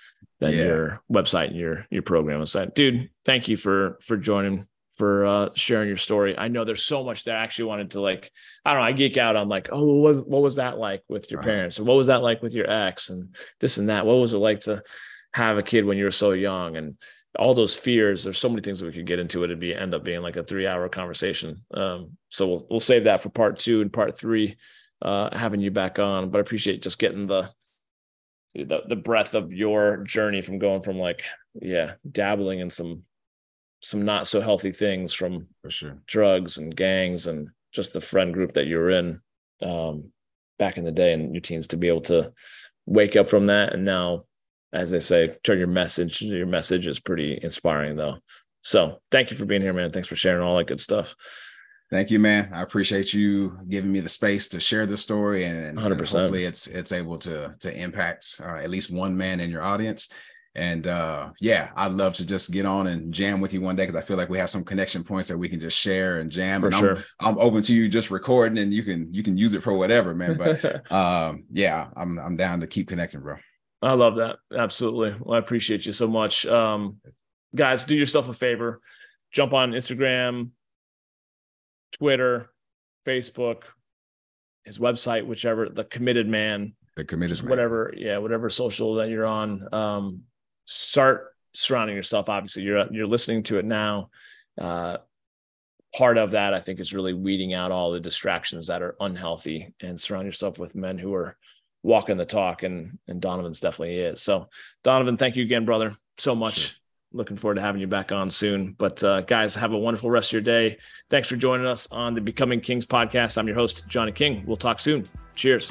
[0.40, 0.64] Than yeah.
[0.64, 3.10] your website and your your program website, dude.
[3.24, 4.66] Thank you for for joining
[4.96, 6.36] for uh, sharing your story.
[6.38, 8.30] I know there's so much that I actually wanted to like.
[8.64, 8.88] I don't know.
[8.88, 11.46] I geek out on like, oh, what, what was that like with your right.
[11.46, 14.06] parents, or what was that like with your ex, and this and that.
[14.06, 14.82] What was it like to
[15.34, 16.96] have a kid when you were so young, and
[17.38, 18.24] all those fears.
[18.24, 19.42] There's so many things that we could get into.
[19.44, 21.64] It'd be end up being like a three hour conversation.
[21.72, 24.56] Um, so we'll we'll save that for part two and part three,
[25.02, 26.30] uh, having you back on.
[26.30, 27.50] But I appreciate just getting the
[28.54, 31.24] the the breadth of your journey from going from like
[31.60, 33.02] yeah dabbling in some
[33.84, 35.98] some not so healthy things from for sure.
[36.06, 39.20] drugs and gangs and just the friend group that you were in
[39.62, 40.10] um,
[40.58, 42.32] back in the day and your teens to be able to
[42.86, 43.74] wake up from that.
[43.74, 44.24] And now
[44.72, 48.16] as they say turn your message your message is pretty inspiring though.
[48.62, 49.92] So thank you for being here man.
[49.92, 51.14] Thanks for sharing all that good stuff.
[51.90, 52.54] Thank you man.
[52.54, 55.90] I appreciate you giving me the space to share the story and, 100%.
[55.90, 59.62] and hopefully it's it's able to to impact uh, at least one man in your
[59.62, 60.08] audience
[60.56, 63.86] and uh, yeah, I'd love to just get on and jam with you one day
[63.86, 66.30] because I feel like we have some connection points that we can just share and
[66.30, 66.60] jam.
[66.60, 66.96] For and sure.
[67.18, 69.74] I'm, I'm open to you just recording and you can you can use it for
[69.74, 70.36] whatever, man.
[70.36, 73.36] But um, yeah, I'm I'm down to keep connecting, bro.
[73.82, 74.36] I love that.
[74.56, 75.16] Absolutely.
[75.20, 76.46] Well, I appreciate you so much.
[76.46, 77.00] Um,
[77.54, 78.80] guys, do yourself a favor.
[79.32, 80.50] Jump on Instagram,
[81.92, 82.50] Twitter,
[83.04, 83.64] Facebook,
[84.64, 86.74] his website, whichever, the committed man.
[86.96, 87.50] The committed man.
[87.50, 89.68] Whatever, yeah, whatever social that you're on.
[89.74, 90.22] Um,
[90.64, 92.28] start surrounding yourself.
[92.28, 94.10] Obviously, you're you're listening to it now.
[94.60, 94.98] Uh,
[95.94, 99.72] part of that, I think, is really weeding out all the distractions that are unhealthy
[99.80, 101.36] and surround yourself with men who are
[101.82, 102.62] walking the talk.
[102.62, 104.22] And and Donovan's definitely is.
[104.22, 104.48] So,
[104.82, 106.58] Donovan, thank you again, brother, so much.
[106.58, 106.78] Sure.
[107.12, 108.74] Looking forward to having you back on soon.
[108.76, 110.78] But uh, guys, have a wonderful rest of your day.
[111.10, 113.38] Thanks for joining us on the Becoming Kings podcast.
[113.38, 114.42] I'm your host, Johnny King.
[114.44, 115.04] We'll talk soon.
[115.36, 115.70] Cheers.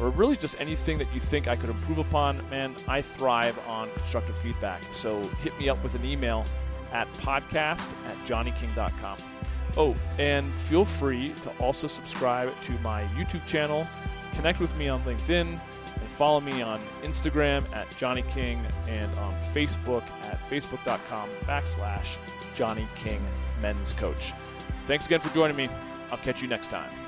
[0.00, 3.90] or really just anything that you think I could improve upon, man, I thrive on
[3.92, 4.82] constructive feedback.
[4.90, 6.44] So hit me up with an email
[6.92, 9.18] at podcast at johnnyking.com.
[9.76, 13.86] Oh, and feel free to also subscribe to my YouTube channel,
[14.34, 15.60] connect with me on LinkedIn,
[16.00, 22.16] and follow me on Instagram at Johnny King and on Facebook at facebook.com backslash
[22.54, 23.20] Johnny King
[23.60, 24.32] Men's Coach.
[24.86, 25.68] Thanks again for joining me.
[26.10, 27.05] I'll catch you next time.